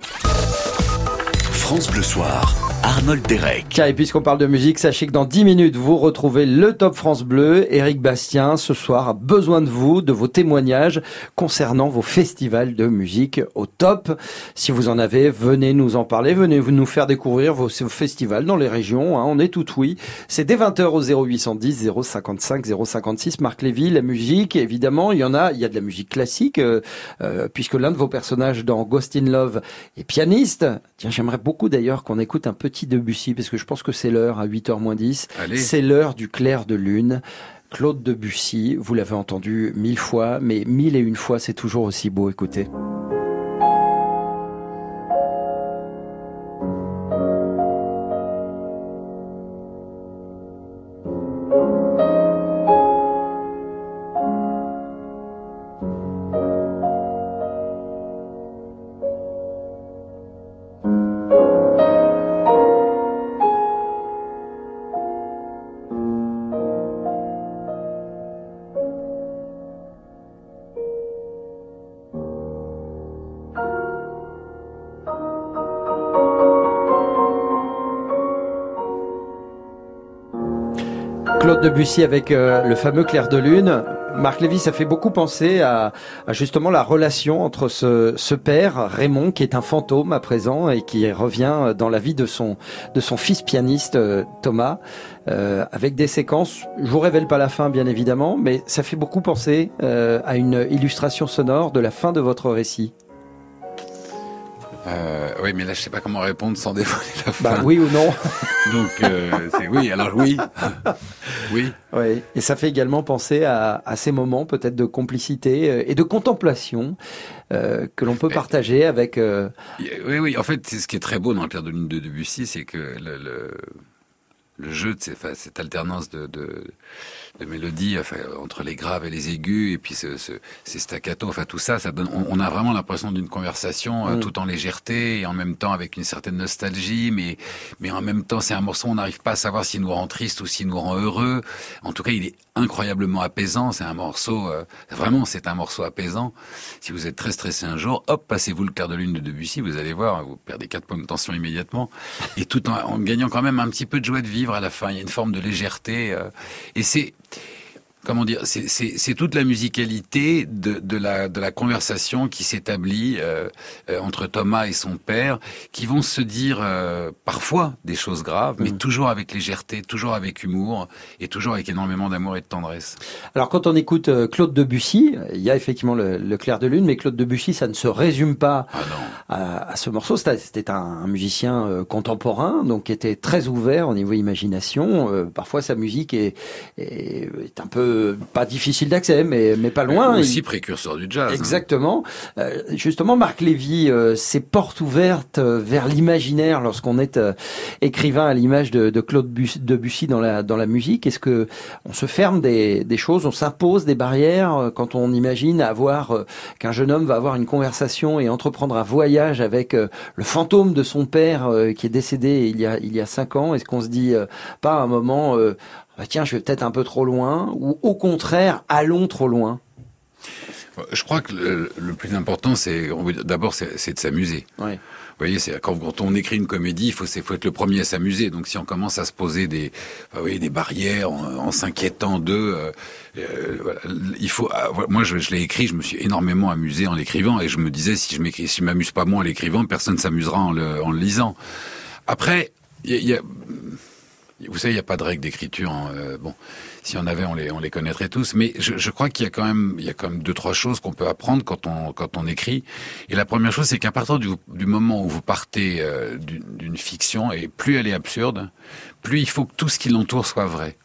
France 1.51 1.91
Bleu 1.91 2.03
Soir. 2.03 2.66
Arnold 2.97 3.27
Derek. 3.29 3.79
Et 3.79 3.93
puisqu'on 3.93 4.23
parle 4.23 4.39
de 4.39 4.47
musique, 4.47 4.79
sachez 4.79 5.07
que 5.07 5.13
dans 5.13 5.27
10 5.27 5.45
minutes, 5.45 5.77
vous 5.77 5.99
retrouvez 5.99 6.47
le 6.47 6.73
Top 6.73 6.95
France 6.95 7.25
Bleu. 7.25 7.67
Eric 7.71 8.01
Bastien, 8.01 8.57
ce 8.57 8.73
soir, 8.73 9.11
a 9.11 9.13
besoin 9.13 9.61
de 9.61 9.69
vous, 9.69 10.01
de 10.01 10.13
vos 10.13 10.29
témoignages 10.29 11.03
concernant 11.35 11.91
vos 11.91 12.01
festivals 12.01 12.75
de 12.75 12.87
musique 12.87 13.43
au 13.55 13.67
top. 13.67 14.19
Si 14.55 14.73
vous 14.73 14.89
en 14.89 14.99
avez, 14.99 15.29
venez 15.29 15.75
nous 15.75 15.97
en 15.97 16.05
parler, 16.05 16.33
venez 16.33 16.59
nous 16.59 16.87
faire 16.87 17.07
découvrir 17.07 17.53
vos 17.53 17.69
festivals 17.69 18.47
dans 18.47 18.57
les 18.57 18.69
régions. 18.69 19.19
Hein, 19.19 19.25
on 19.27 19.39
est 19.39 19.49
tout 19.49 19.67
oui. 19.77 19.99
C'est 20.27 20.47
dès 20.47 20.57
20h 20.57 20.85
au 20.85 21.03
0810 21.03 21.91
055 22.03 22.65
056. 22.65 23.41
Marc 23.41 23.61
Lévy, 23.61 23.91
la 23.91 24.01
musique, 24.01 24.57
évidemment, 24.57 25.13
il 25.13 25.19
y 25.19 25.25
en 25.25 25.35
a. 25.35 25.53
Il 25.53 25.59
y 25.59 25.67
a 25.67 25.69
de 25.69 25.75
la 25.75 25.83
musique 25.83 26.09
classique, 26.09 26.59
euh, 26.59 26.81
euh, 27.21 27.47
puisque 27.53 27.75
l'un 27.75 27.91
de 27.91 27.97
vos 27.97 28.09
personnages 28.09 28.65
dans 28.65 28.83
Ghost 28.85 29.17
in 29.17 29.27
Love 29.27 29.61
est 29.99 30.05
pianiste. 30.05 30.65
Tiens, 30.97 31.11
j'aimerais 31.11 31.37
beaucoup 31.37 31.69
d'ailleurs 31.69 32.03
qu'on 32.03 32.19
écoute 32.19 32.47
un 32.47 32.55
petit 32.55 32.86
Debussy, 32.87 33.35
parce 33.35 33.49
que 33.49 33.57
je 33.57 33.65
pense 33.65 33.83
que 33.83 33.93
c'est 33.93 34.11
l'heure 34.11 34.39
à 34.39 34.47
8h 34.47 34.79
moins 34.81 34.95
10. 34.95 35.29
C'est 35.55 35.83
l'heure 35.83 36.15
du 36.15 36.29
clair 36.29 36.67
de 36.67 36.75
lune. 36.75 37.23
Claude 37.71 38.03
Debussy, 38.03 38.77
vous 38.77 38.95
l'avez 38.95 39.15
entendu 39.15 39.73
mille 39.75 39.99
fois, 39.99 40.39
mais 40.41 40.65
mille 40.67 40.97
et 40.97 41.01
une 41.01 41.17
fois, 41.17 41.39
c'est 41.39 41.55
toujours 41.55 41.85
aussi 41.85 42.11
beau. 42.11 42.31
Écoutez. 42.31 42.69
Debussy 81.67 82.05
avec 82.05 82.31
euh, 82.31 82.63
le 82.63 82.77
fameux 82.77 83.03
Clair 83.03 83.29
de 83.29 83.39
Lune. 83.39 83.83
Marc 84.15 84.41
Lévy, 84.41 84.61
ça 84.61 84.71
fait 84.71 84.85
beaucoup 84.85 85.11
penser 85.11 85.63
à, 85.63 85.93
justement 86.29 86.71
la 86.71 86.85
relation 86.85 87.43
entre 87.43 87.67
ce, 87.67 88.15
ce, 88.17 88.37
père, 88.37 88.89
Raymond, 88.89 89.33
qui 89.33 89.43
est 89.43 89.57
un 89.57 89.63
fantôme 89.63 90.13
à 90.13 90.21
présent 90.21 90.71
et 90.71 90.83
qui 90.83 91.11
revient 91.11 91.75
dans 91.77 91.89
la 91.89 91.99
vie 91.99 92.15
de 92.15 92.25
son, 92.25 92.57
de 92.95 93.01
son 93.01 93.17
fils 93.17 93.43
pianiste, 93.43 93.97
euh, 93.97 94.23
Thomas, 94.43 94.79
euh, 95.27 95.65
avec 95.73 95.97
des 95.97 96.07
séquences. 96.07 96.61
Je 96.81 96.89
vous 96.89 97.01
révèle 97.01 97.27
pas 97.27 97.37
la 97.37 97.49
fin, 97.49 97.69
bien 97.69 97.87
évidemment, 97.87 98.37
mais 98.41 98.63
ça 98.67 98.85
fait 98.85 98.95
beaucoup 98.95 99.21
penser 99.21 99.73
à 99.83 100.37
une 100.37 100.69
illustration 100.71 101.27
sonore 101.27 101.73
de 101.73 101.81
la 101.81 101.91
fin 101.91 102.13
de 102.13 102.21
votre 102.21 102.49
récit. 102.49 102.95
Oui, 105.47 105.53
mais 105.55 105.65
là, 105.65 105.75
je 105.75 105.81
sais 105.81 105.91
pas 105.91 106.01
comment 106.01 106.19
répondre 106.19 106.57
sans 106.57 106.75
dévoiler 106.75 107.07
la 107.25 107.33
fin. 107.33 107.45
Bah, 107.45 107.61
oui 107.63 107.79
ou 107.79 107.89
non 107.91 108.13
Donc, 108.73 108.91
euh, 109.05 109.49
c'est 109.57 109.69
oui. 109.69 109.93
Alors 109.93 110.17
oui, 110.17 110.37
oui. 111.53 111.73
Oui. 111.93 112.21
Et 112.35 112.41
ça 112.41 112.57
fait 112.57 112.69
également 112.69 113.05
penser 113.05 113.45
à, 113.45 113.81
à 113.87 113.95
ces 113.95 114.11
moments 114.11 114.45
peut-être 114.45 114.75
de 114.75 114.85
complicité 114.85 115.71
euh, 115.71 115.85
et 115.87 115.95
de 115.95 116.03
contemplation 116.03 116.97
euh, 117.53 117.87
que 117.95 118.05
l'on 118.05 118.17
peut 118.17 118.29
partager 118.29 118.85
avec. 118.85 119.19
Euh... 119.19 119.49
Oui, 120.05 120.19
oui. 120.19 120.37
En 120.37 120.43
fait, 120.43 120.67
c'est 120.67 120.79
ce 120.79 120.89
qui 120.89 120.97
est 120.97 121.01
très 121.01 121.21
beau 121.21 121.33
dans 121.33 121.43
le 121.43 121.49
clair 121.49 121.63
de 121.63 121.71
lune 121.71 121.87
de 121.87 122.01
Debussy, 122.01 122.49
c'est 122.49 122.65
que 122.65 122.79
le, 122.79 123.17
le, 123.17 123.57
le 124.57 124.73
jeu, 124.73 124.95
de 124.95 125.01
cette, 125.01 125.37
cette 125.37 125.61
alternance 125.61 126.09
de, 126.11 126.27
de 126.27 126.65
de 127.39 127.45
mélodie 127.45 127.99
enfin, 127.99 128.17
entre 128.43 128.63
les 128.63 128.77
graves 128.77 129.05
et 129.05 129.11
les 129.11 129.31
aigus 129.31 129.75
et 129.75 129.79
puis 129.79 129.95
ce, 129.95 130.17
ce, 130.17 130.33
ces 130.65 130.79
staccato 130.79 131.29
enfin 131.29 131.45
tout 131.45 131.59
ça 131.59 131.79
ça 131.79 131.93
donne 131.93 132.09
on, 132.13 132.27
on 132.31 132.41
a 132.41 132.51
vraiment 132.51 132.73
l'impression 132.73 133.13
d'une 133.13 133.29
conversation 133.29 134.07
mm. 134.17 134.21
tout 134.21 134.39
en 134.39 134.45
légèreté 134.45 135.21
et 135.21 135.27
en 135.27 135.33
même 135.33 135.57
temps 135.57 135.73
avec 135.73 135.97
une 135.97 136.05
certaine 136.05 136.37
nostalgie 136.37 137.11
mais 137.11 137.37
mais 137.81 137.91
en 137.91 138.03
même 138.03 138.25
temps 138.25 138.41
c'est 138.41 138.55
un 138.55 138.61
morceau 138.61 138.89
on 138.89 138.95
n'arrive 138.95 139.21
pas 139.21 139.33
à 139.33 139.37
savoir 139.37 139.65
s'il 139.65 139.81
nous 139.81 139.93
rend 139.93 140.07
triste 140.07 140.41
ou 140.41 140.47
s'il 140.47 140.67
nous 140.67 140.79
rend 140.79 140.97
heureux. 140.97 141.43
En 141.83 141.93
tout 141.93 142.03
cas 142.03 142.13
il 142.13 142.25
est 142.25 142.35
incroyablement 142.55 143.21
apaisant 143.21 143.73
c'est 143.73 143.85
un 143.85 143.95
morceau 143.95 144.51
euh, 144.51 144.65
vraiment 144.91 145.25
c'est 145.25 145.47
un 145.47 145.55
morceau 145.55 145.83
apaisant. 145.83 146.33
Si 146.81 146.93
vous 146.93 147.07
êtes 147.07 147.17
très 147.17 147.33
stressé 147.33 147.67
un 147.67 147.77
jour 147.77 148.03
hop 148.07 148.27
passez-vous 148.27 148.65
le 148.65 148.73
clair 148.73 148.89
de 148.89 148.95
lune 148.95 149.13
de 149.13 149.21
Debussy 149.21 149.61
vous 149.61 149.77
allez 149.77 149.93
voir 149.93 150.25
vous 150.25 150.37
perdez 150.37 150.69
quatre 150.69 150.87
points 150.87 150.99
de 150.99 151.05
tension 151.05 151.33
immédiatement 151.33 151.91
et 152.37 152.47
tout 152.47 152.69
en, 152.69 152.75
en 152.75 152.99
gagnant 152.99 153.29
quand 153.29 153.43
même 153.43 153.61
un 153.61 153.69
petit 153.69 153.87
peu 153.87 154.01
de 154.01 154.05
joie 154.05 154.23
de 154.23 154.27
vivre 154.27 154.55
à 154.55 154.61
la 154.61 154.71
fin. 154.71 154.91
Il 154.91 154.97
y 154.97 154.99
a 154.99 155.03
une 155.03 155.09
forme 155.09 155.33
de 155.33 155.41
légèreté 155.41 156.13
euh, 156.13 156.31
et 156.75 156.83
c'est 156.83 157.15
comment 158.07 158.25
dire, 158.25 158.43
c'est 158.45 159.15
toute 159.15 159.35
la 159.35 159.43
musicalité 159.43 160.47
de, 160.47 160.79
de, 160.79 160.97
la, 160.97 161.29
de 161.29 161.41
la 161.41 161.51
conversation 161.51 162.29
qui 162.29 162.45
s'établit 162.45 163.17
euh, 163.19 163.49
euh, 163.91 163.99
entre 163.99 164.29
Thomas 164.29 164.67
et 164.67 164.73
son 164.73 164.97
père, 164.97 165.41
qui 165.73 165.87
vont 165.87 166.03
se 166.03 166.21
dire 166.21 166.59
euh, 166.61 167.11
parfois 167.25 167.75
des 167.85 167.97
choses 167.97 168.23
graves, 168.23 168.57
mais 168.61 168.71
mmh. 168.71 168.79
toujours 168.79 169.09
avec 169.09 169.35
légèreté, 169.35 169.83
toujours 169.83 170.15
avec 170.15 170.45
humour 170.45 170.87
et 171.19 171.27
toujours 171.27 171.55
avec 171.55 171.69
énormément 171.69 172.09
d'amour 172.09 172.37
et 172.37 172.41
de 172.41 172.47
tendresse. 172.47 172.95
Alors 173.35 173.49
quand 173.49 173.67
on 173.67 173.75
écoute 173.75 174.09
Claude 174.31 174.55
Debussy, 174.55 175.17
il 175.35 175.41
y 175.41 175.51
a 175.51 175.57
effectivement 175.57 175.97
le, 175.97 176.17
le, 176.17 176.37
clair 176.37 176.61
de 176.61 176.69
lune, 176.69 176.85
mais 176.85 176.97
Claude 176.97 177.17
Debussy, 177.17 177.55
ça 177.55 177.67
ne 177.67 177.75
se 177.75 177.89
résume 177.89 178.37
pas 178.37 178.67
ah 178.73 178.79
à, 179.29 179.71
à, 179.73 179.77
ce 179.77 179.91
morceau. 179.91 180.17
C'était 180.17 180.71
un, 180.71 180.77
un, 180.77 181.07
musicien 181.09 181.85
contemporain, 181.89 182.63
donc 182.63 182.85
qui 182.85 182.93
était 182.93 183.17
très 183.17 183.49
ouvert 183.49 183.89
au 183.89 183.95
niveau 183.95 184.13
imagination. 184.13 185.13
Euh, 185.13 185.25
parfois 185.25 185.63
sa 185.63 185.75
musique 185.75 186.15
est, 186.15 186.37
est, 186.79 187.29
est 187.45 187.61
un 187.61 187.67
peu 187.67 187.96
pas 188.33 188.45
difficile 188.45 188.89
d'accès, 188.89 189.25
mais, 189.25 189.55
mais 189.59 189.71
pas 189.71 189.85
loin. 189.85 190.19
Aussi 190.19 190.43
précurseur 190.43 190.97
du 190.97 191.07
jazz. 191.09 191.33
Exactement. 191.33 192.05
Hein. 192.37 192.43
Euh, 192.43 192.63
justement, 192.71 193.17
Marc 193.17 193.41
Lévy, 193.41 193.91
euh, 193.91 194.15
ses 194.15 194.41
portes 194.41 194.81
ouvertes 194.81 195.39
euh, 195.39 195.61
vers 195.63 195.89
l'imaginaire 195.89 196.61
lorsqu'on 196.61 196.99
est 196.99 197.17
euh, 197.17 197.33
écrivain 197.81 198.27
à 198.27 198.35
l'image 198.35 198.71
de, 198.71 198.91
de, 198.91 199.01
Claude 199.01 199.33
Debussy 199.33 200.07
dans 200.07 200.21
la, 200.21 200.43
dans 200.43 200.57
la 200.57 200.67
musique. 200.67 201.07
Est-ce 201.07 201.19
que 201.19 201.47
on 201.85 201.93
se 201.93 202.07
ferme 202.07 202.41
des, 202.41 202.85
des 202.85 202.97
choses, 202.97 203.27
on 203.27 203.31
s'impose 203.31 203.85
des 203.85 203.95
barrières 203.95 204.71
quand 204.75 204.95
on 204.95 205.13
imagine 205.13 205.61
avoir 205.61 206.25
qu'un 206.59 206.73
jeune 206.73 206.91
homme 206.91 207.05
va 207.05 207.15
avoir 207.15 207.37
une 207.37 207.47
conversation 207.47 208.21
et 208.21 208.29
entreprendre 208.29 208.77
un 208.77 208.83
voyage 208.83 209.41
avec 209.41 209.73
le 209.73 210.25
fantôme 210.25 210.73
de 210.75 210.83
son 210.83 211.07
père 211.07 211.51
qui 211.77 211.87
est 211.87 211.91
décédé 211.91 212.51
il 212.53 212.61
y 212.61 212.67
a, 212.67 212.79
il 212.79 212.95
y 212.95 213.01
a 213.01 213.07
cinq 213.07 213.37
ans? 213.37 213.55
Est-ce 213.55 213.65
qu'on 213.65 213.81
se 213.81 213.89
dit 213.89 214.15
pas 214.61 214.75
à 214.75 214.81
un 214.81 214.87
moment 214.87 215.37
bah 215.99 216.07
tiens, 216.07 216.25
je 216.25 216.37
vais 216.37 216.43
peut-être 216.43 216.63
un 216.63 216.71
peu 216.71 216.85
trop 216.85 217.05
loin, 217.05 217.53
ou 217.57 217.79
au 217.83 217.95
contraire, 217.95 218.65
allons 218.69 219.09
trop 219.09 219.29
loin 219.29 219.61
Je 220.93 221.03
crois 221.05 221.21
que 221.23 221.33
le, 221.33 221.73
le 221.79 221.95
plus 221.95 222.15
important, 222.15 222.55
c'est 222.55 222.91
d'abord, 223.25 223.55
c'est 223.55 223.95
de 223.95 223.99
s'amuser. 223.99 224.47
Oui. 224.59 224.79
Vous 225.19 225.25
voyez, 225.25 225.39
c'est 225.39 225.59
quand, 225.61 225.75
quand, 225.79 226.03
on 226.03 226.15
écrit 226.15 226.37
une 226.37 226.47
comédie, 226.47 226.89
il 226.89 226.93
faut, 226.93 227.07
faut 227.07 227.33
être 227.35 227.47
le 227.47 227.51
premier 227.51 227.81
à 227.81 227.85
s'amuser. 227.85 228.29
Donc, 228.29 228.47
si 228.47 228.59
on 228.59 228.67
commence 228.67 228.99
à 228.99 229.07
se 229.07 229.15
poser 229.15 229.49
des, 229.49 229.73
vous 230.13 230.21
voyez, 230.21 230.39
des 230.39 230.51
barrières 230.51 231.11
en, 231.11 231.37
en 231.37 231.53
s'inquiétant 231.53 232.19
d'eux, 232.19 232.55
euh, 232.55 232.73
euh, 233.17 233.57
voilà, 233.63 233.81
il 234.21 234.29
faut. 234.29 234.51
Euh, 234.53 234.87
moi, 234.91 235.05
je, 235.05 235.17
je 235.17 235.31
l'ai 235.31 235.41
écrit, 235.41 235.69
je 235.69 235.75
me 235.75 235.81
suis 235.81 235.97
énormément 236.03 236.51
amusé 236.51 236.87
en 236.87 236.95
l'écrivant, 236.95 237.41
et 237.41 237.49
je 237.49 237.57
me 237.57 237.71
disais, 237.71 237.97
si 237.97 238.15
je 238.15 238.21
m'écris, 238.21 238.47
si 238.47 238.59
je 238.59 238.65
m'amuse 238.65 238.91
pas 238.91 239.07
moi 239.07 239.21
en 239.21 239.23
l'écrivant, 239.23 239.65
personne 239.65 239.97
s'amusera 239.97 240.39
en 240.39 240.53
le, 240.53 240.83
en 240.83 240.91
le 240.91 240.99
lisant. 240.99 241.35
Après, 242.07 242.53
il 242.85 242.97
y, 242.97 243.07
y 243.07 243.15
a 243.15 243.23
vous 244.49 244.59
savez, 244.59 244.73
il 244.73 244.77
n'y 244.77 244.81
a 244.81 244.85
pas 244.85 244.97
de 244.97 245.03
règle 245.03 245.23
d'écriture. 245.23 245.71
Hein. 245.71 245.93
Euh, 245.95 246.19
bon, 246.19 246.35
si 246.83 246.97
on 246.99 247.07
avait, 247.07 247.25
on 247.25 247.35
les, 247.35 247.51
on 247.51 247.59
les 247.59 247.71
connaîtrait 247.71 248.09
tous. 248.09 248.35
Mais 248.35 248.53
je, 248.59 248.77
je 248.77 248.91
crois 248.91 249.09
qu'il 249.09 249.25
y 249.25 249.27
a 249.27 249.31
quand 249.31 249.45
même, 249.45 249.77
il 249.79 249.85
y 249.85 249.89
a 249.89 249.95
quand 249.95 250.11
même 250.11 250.23
deux, 250.23 250.35
trois 250.35 250.53
choses 250.53 250.81
qu'on 250.81 250.93
peut 250.93 251.09
apprendre 251.09 251.43
quand 251.43 251.67
on, 251.67 251.93
quand 251.93 252.17
on 252.17 252.27
écrit. 252.27 252.63
Et 253.09 253.17
la 253.17 253.25
première 253.25 253.53
chose, 253.53 253.67
c'est 253.67 253.79
qu'à 253.79 253.93
partir 253.93 254.19
du, 254.19 254.29
du, 254.49 254.67
moment 254.67 255.03
où 255.03 255.09
vous 255.09 255.23
partez 255.23 255.79
euh, 255.81 256.19
d'une 256.19 256.77
fiction, 256.77 257.33
et 257.33 257.49
plus 257.49 257.77
elle 257.77 257.87
est 257.87 257.95
absurde, 257.95 258.51
plus 259.03 259.21
il 259.21 259.29
faut 259.29 259.47
que 259.47 259.55
tout 259.57 259.69
ce 259.69 259.79
qui 259.79 259.89
l'entoure 259.89 260.27
soit 260.27 260.47
vrai 260.47 260.77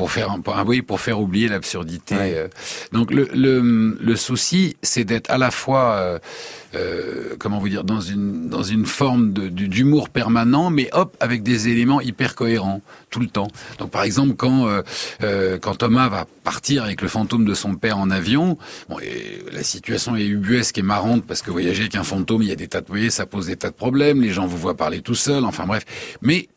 pour 0.00 0.10
faire 0.10 0.30
un, 0.30 0.40
ah 0.46 0.64
oui 0.66 0.80
pour 0.80 0.98
faire 0.98 1.20
oublier 1.20 1.46
l'absurdité. 1.46 2.14
Ouais. 2.14 2.34
Euh. 2.34 2.48
Donc 2.90 3.10
le, 3.10 3.28
le, 3.34 3.98
le 4.00 4.16
souci, 4.16 4.74
c'est 4.80 5.04
d'être 5.04 5.30
à 5.30 5.36
la 5.36 5.50
fois 5.50 5.92
euh, 5.92 6.18
euh, 6.74 7.36
comment 7.38 7.58
vous 7.58 7.68
dire 7.68 7.84
dans 7.84 8.00
une 8.00 8.48
dans 8.48 8.62
une 8.62 8.86
forme 8.86 9.34
d'humour 9.34 10.08
permanent, 10.08 10.70
mais 10.70 10.88
hop 10.92 11.18
avec 11.20 11.42
des 11.42 11.68
éléments 11.68 12.00
hyper 12.00 12.34
cohérents 12.34 12.80
tout 13.10 13.20
le 13.20 13.26
temps. 13.26 13.48
Donc 13.78 13.90
par 13.90 14.04
exemple 14.04 14.36
quand 14.36 14.66
euh, 15.22 15.58
quand 15.58 15.74
Thomas 15.74 16.08
va 16.08 16.24
partir 16.44 16.82
avec 16.82 17.02
le 17.02 17.08
fantôme 17.08 17.44
de 17.44 17.52
son 17.52 17.74
père 17.74 17.98
en 17.98 18.08
avion, 18.08 18.56
bon 18.88 19.00
et 19.00 19.44
la 19.52 19.62
situation 19.62 20.16
est 20.16 20.24
ubuesque 20.24 20.78
et 20.78 20.82
marrante 20.82 21.26
parce 21.26 21.42
que 21.42 21.50
voyager 21.50 21.82
avec 21.82 21.96
un 21.96 22.04
fantôme, 22.04 22.40
il 22.40 22.48
y 22.48 22.52
a 22.52 22.56
des 22.56 22.68
tas 22.68 22.80
de 22.80 22.86
voyez, 22.86 23.10
ça 23.10 23.26
pose 23.26 23.48
des 23.48 23.56
tas 23.56 23.68
de 23.68 23.74
problèmes, 23.74 24.22
les 24.22 24.30
gens 24.30 24.46
vous 24.46 24.56
voient 24.56 24.78
parler 24.78 25.02
tout 25.02 25.14
seul, 25.14 25.44
enfin 25.44 25.66
bref, 25.66 25.84
mais 26.22 26.48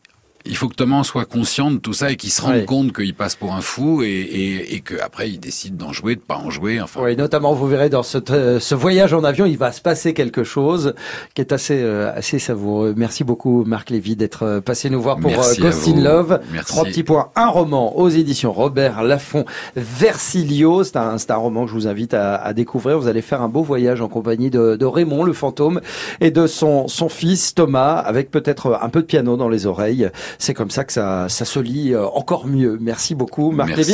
il 0.46 0.56
faut 0.56 0.68
que 0.68 0.74
Thomas 0.74 1.04
soit 1.04 1.24
conscient 1.24 1.70
de 1.70 1.78
tout 1.78 1.92
ça 1.92 2.10
et 2.10 2.16
qu'il 2.16 2.30
se 2.30 2.42
rende 2.42 2.64
compte 2.66 2.92
qu'il 2.94 3.14
passe 3.14 3.34
pour 3.34 3.54
un 3.54 3.60
fou 3.60 4.02
et, 4.02 4.06
et, 4.08 4.74
et 4.74 4.80
qu'après 4.80 5.30
il 5.30 5.38
décide 5.38 5.76
d'en 5.76 5.92
jouer, 5.92 6.16
de 6.16 6.20
pas 6.20 6.36
en 6.36 6.50
jouer. 6.50 6.80
Enfin, 6.80 7.00
Oui, 7.02 7.16
notamment, 7.16 7.54
vous 7.54 7.66
verrez 7.66 7.88
dans 7.88 8.02
ce, 8.02 8.18
euh, 8.30 8.60
ce 8.60 8.74
voyage 8.74 9.14
en 9.14 9.24
avion, 9.24 9.46
il 9.46 9.56
va 9.56 9.72
se 9.72 9.80
passer 9.80 10.12
quelque 10.14 10.44
chose 10.44 10.94
qui 11.34 11.40
est 11.40 11.52
assez 11.52 11.80
euh, 11.82 12.12
assez 12.14 12.38
savoureux. 12.38 12.94
Merci 12.96 13.24
beaucoup, 13.24 13.64
Marc 13.64 13.90
Lévy, 13.90 14.16
d'être 14.16 14.42
euh, 14.44 14.60
passé 14.60 14.90
nous 14.90 15.00
voir 15.00 15.18
pour 15.18 15.30
euh, 15.32 15.54
Ghost 15.58 15.88
in. 15.88 16.00
Love. 16.00 16.40
Merci. 16.52 16.72
Trois 16.72 16.84
petits 16.84 17.02
points, 17.04 17.30
un 17.36 17.48
roman 17.48 17.96
aux 17.98 18.08
éditions 18.08 18.52
Robert 18.52 19.02
Laffont 19.02 19.44
Versilio. 19.76 20.84
C'est 20.84 20.96
un, 20.96 21.18
c'est 21.18 21.30
un 21.30 21.36
roman 21.36 21.64
que 21.64 21.70
je 21.70 21.74
vous 21.74 21.86
invite 21.88 22.14
à, 22.14 22.34
à 22.36 22.52
découvrir. 22.52 22.98
Vous 22.98 23.08
allez 23.08 23.22
faire 23.22 23.40
un 23.42 23.48
beau 23.48 23.62
voyage 23.62 24.00
en 24.00 24.08
compagnie 24.08 24.50
de, 24.50 24.76
de 24.76 24.84
Raymond, 24.84 25.22
le 25.24 25.32
fantôme, 25.32 25.80
et 26.20 26.30
de 26.30 26.46
son, 26.46 26.88
son 26.88 27.08
fils 27.08 27.54
Thomas, 27.54 27.94
avec 27.94 28.30
peut-être 28.30 28.78
un 28.82 28.88
peu 28.90 29.00
de 29.00 29.06
piano 29.06 29.36
dans 29.36 29.48
les 29.48 29.66
oreilles. 29.66 30.10
C'est 30.38 30.54
comme 30.54 30.70
ça 30.70 30.84
que 30.84 30.92
ça, 30.92 31.28
ça 31.28 31.44
se 31.44 31.60
lit 31.60 31.92
euh, 31.92 32.06
encore 32.06 32.46
mieux. 32.46 32.78
Merci 32.80 33.14
beaucoup, 33.14 33.50
Marc. 33.50 33.76
Lévy. 33.76 33.92